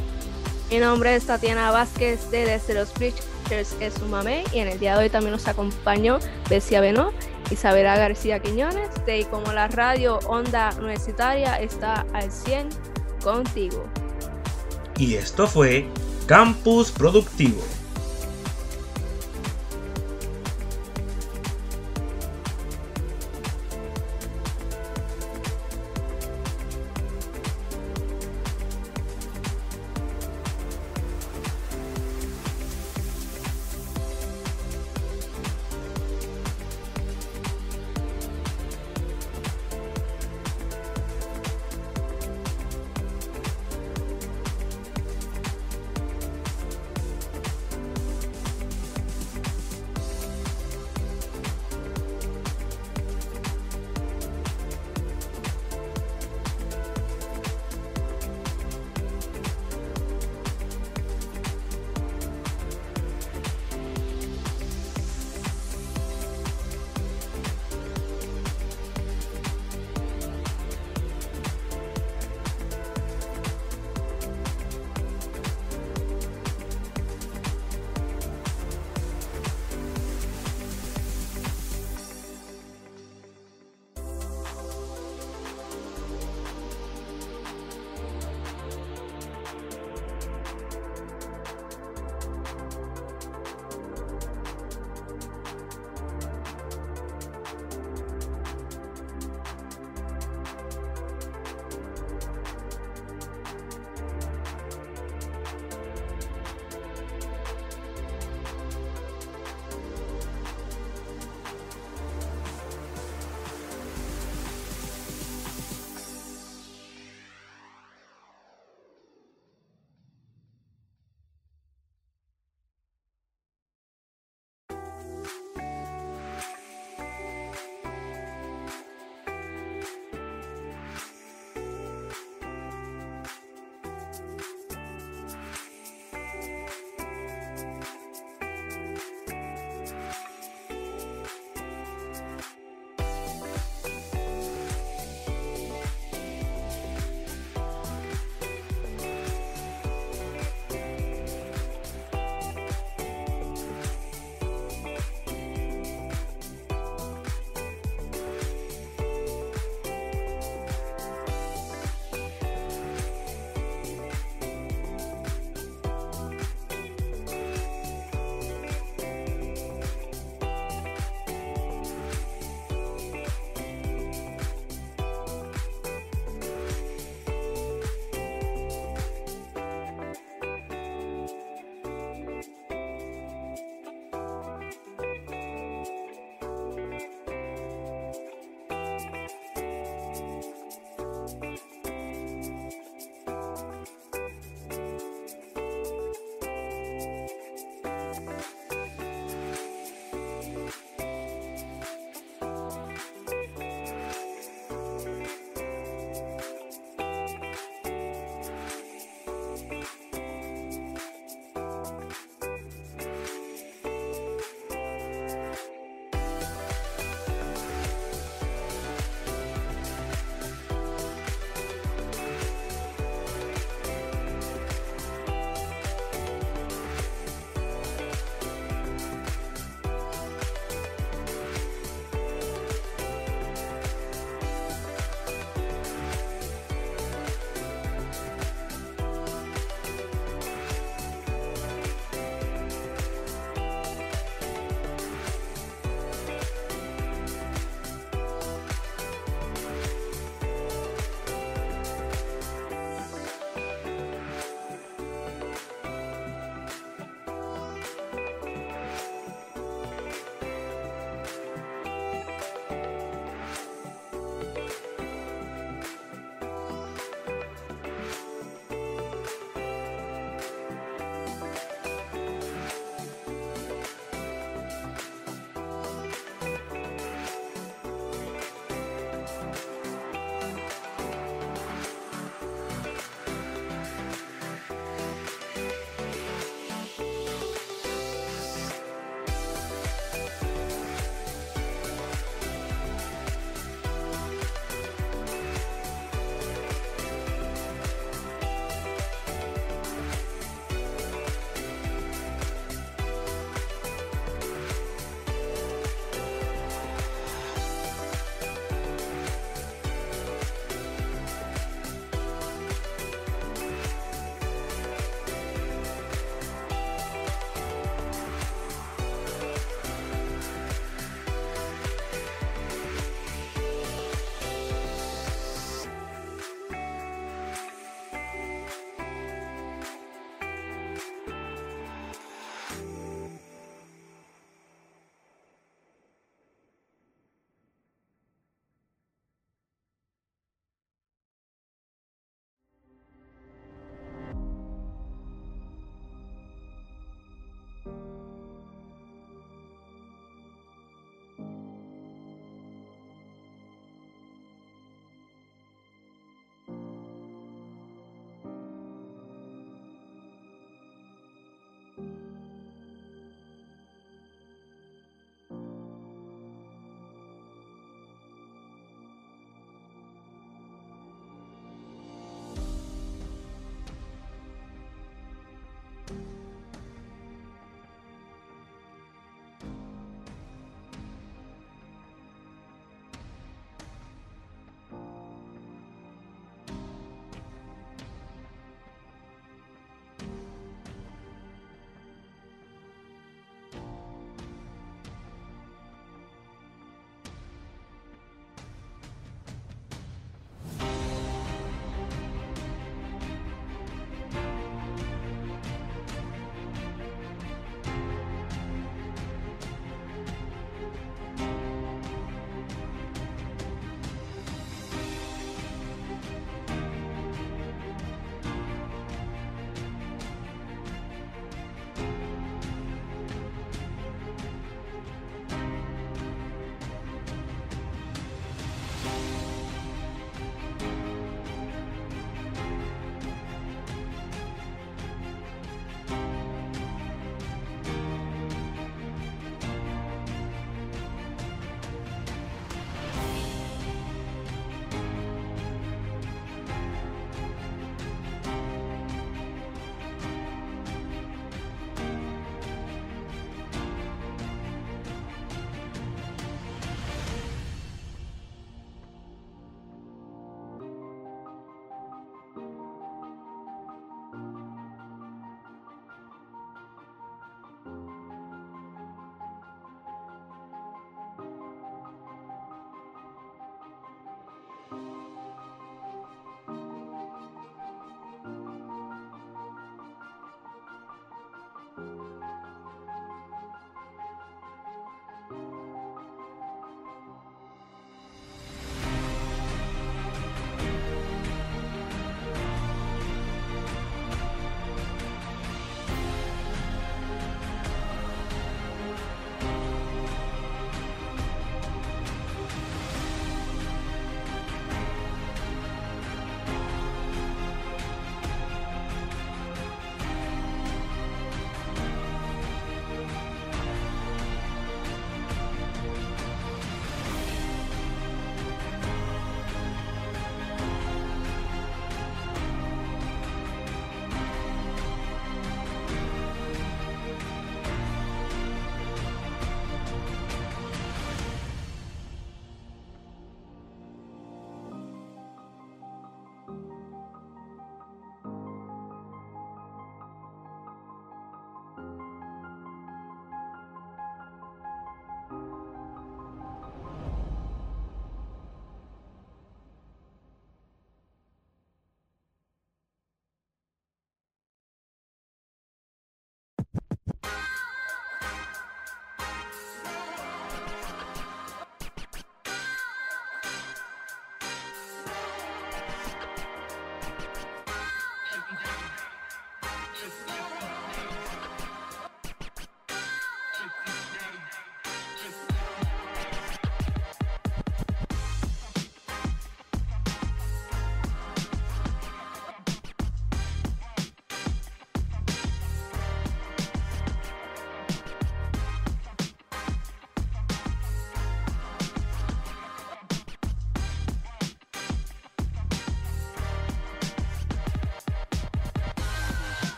Mi 0.70 0.78
nombre 0.78 1.14
es 1.14 1.26
Tatiana 1.26 1.70
Vázquez 1.70 2.28
de 2.32 2.44
Desde 2.44 2.74
los 2.74 2.90
Preachers 2.90 3.76
es 3.80 3.94
su 3.94 4.06
mamé 4.06 4.42
y 4.52 4.58
en 4.58 4.66
el 4.66 4.80
día 4.80 4.96
de 4.96 5.04
hoy 5.04 5.10
también 5.10 5.30
nos 5.30 5.46
acompañó 5.46 6.18
Bessia 6.50 6.80
Benó, 6.80 7.12
Isabela 7.52 7.96
García 7.96 8.40
Quiñones, 8.40 8.88
de 9.06 9.24
como 9.30 9.52
la 9.52 9.68
radio 9.68 10.18
Onda 10.26 10.70
Universitaria 10.78 11.60
está 11.60 12.04
al 12.12 12.32
100 12.32 12.68
contigo. 13.22 13.84
Y 14.98 15.14
esto 15.14 15.46
fue 15.46 15.88
Campus 16.26 16.90
Productivo. 16.90 17.62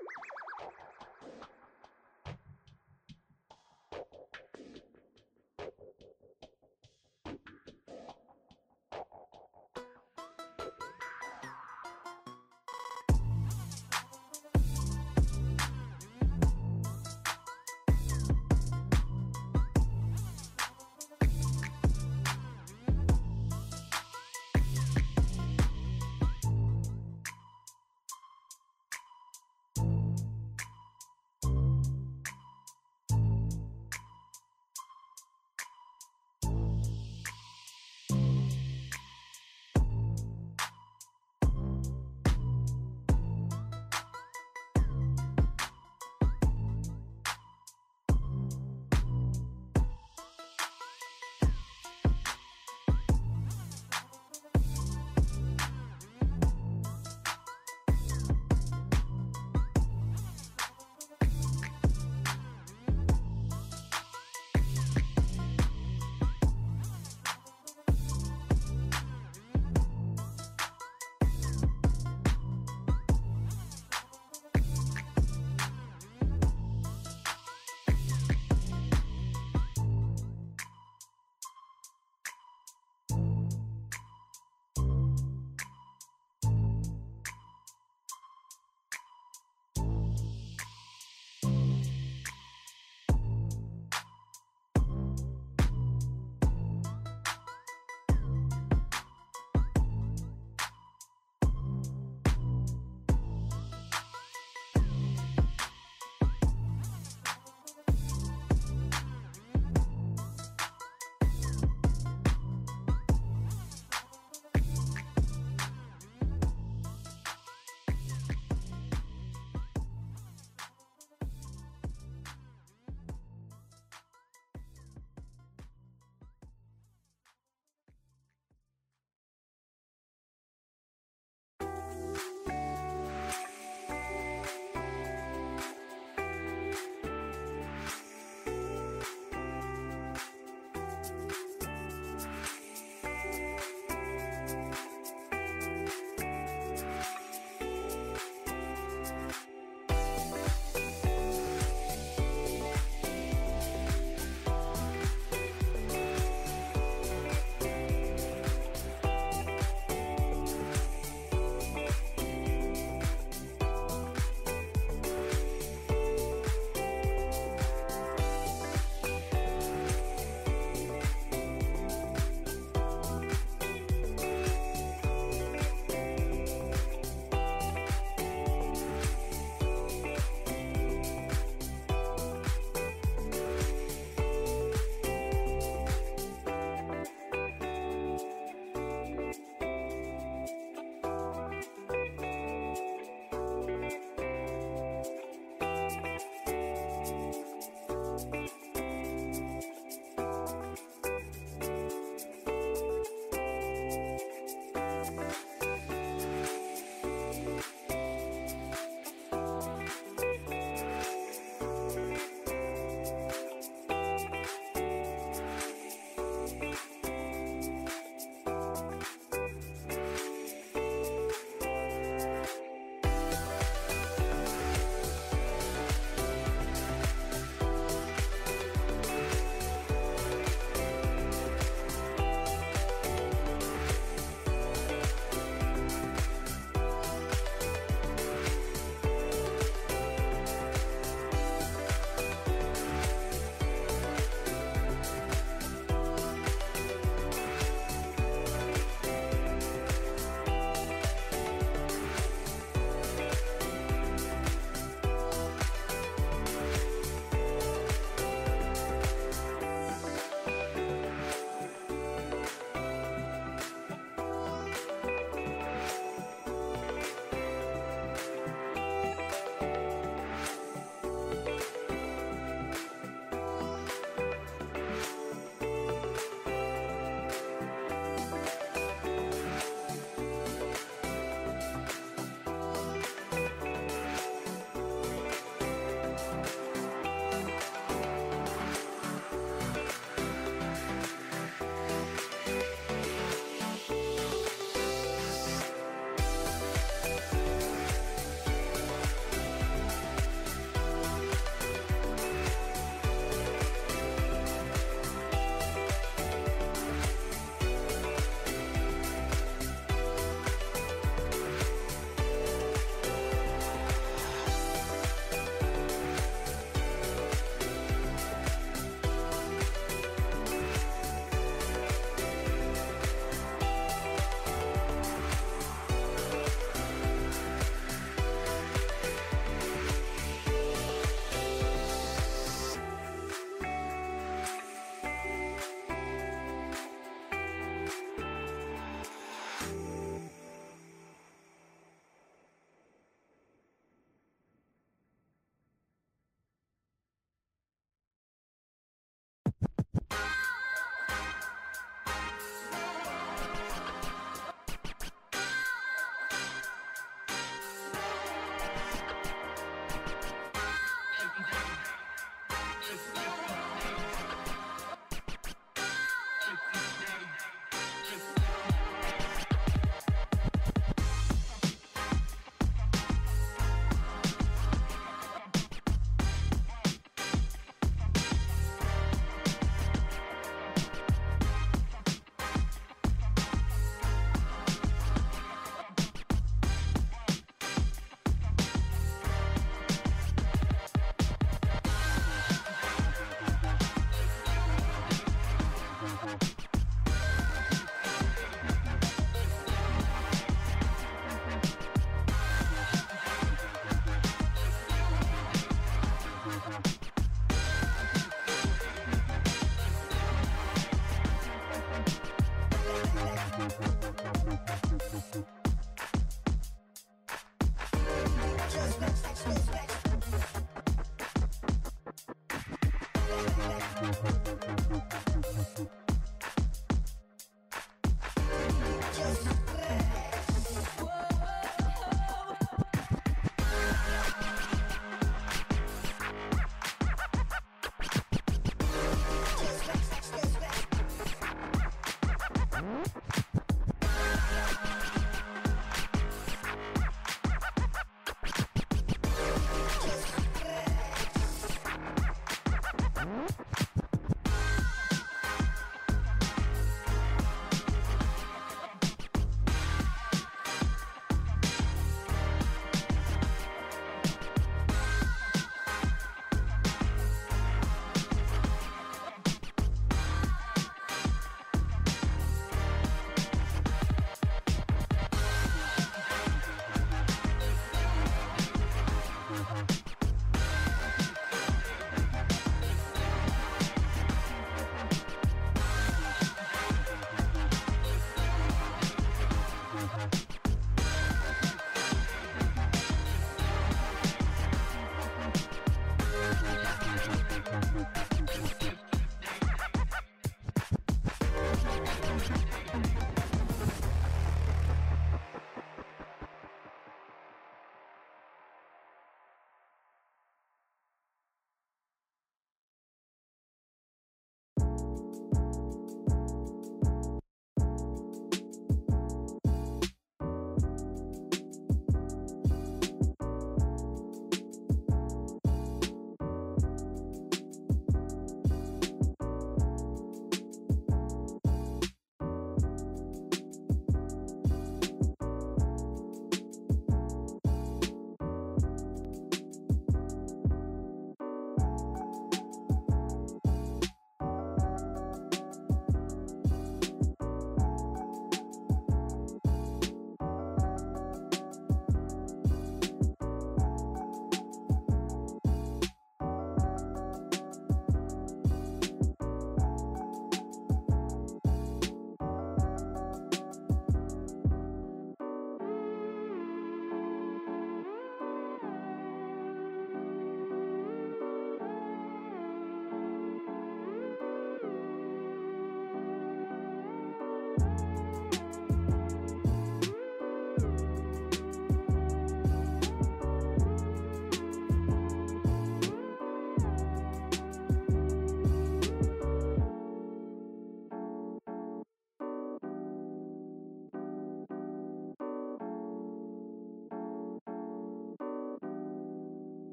you 0.00 0.29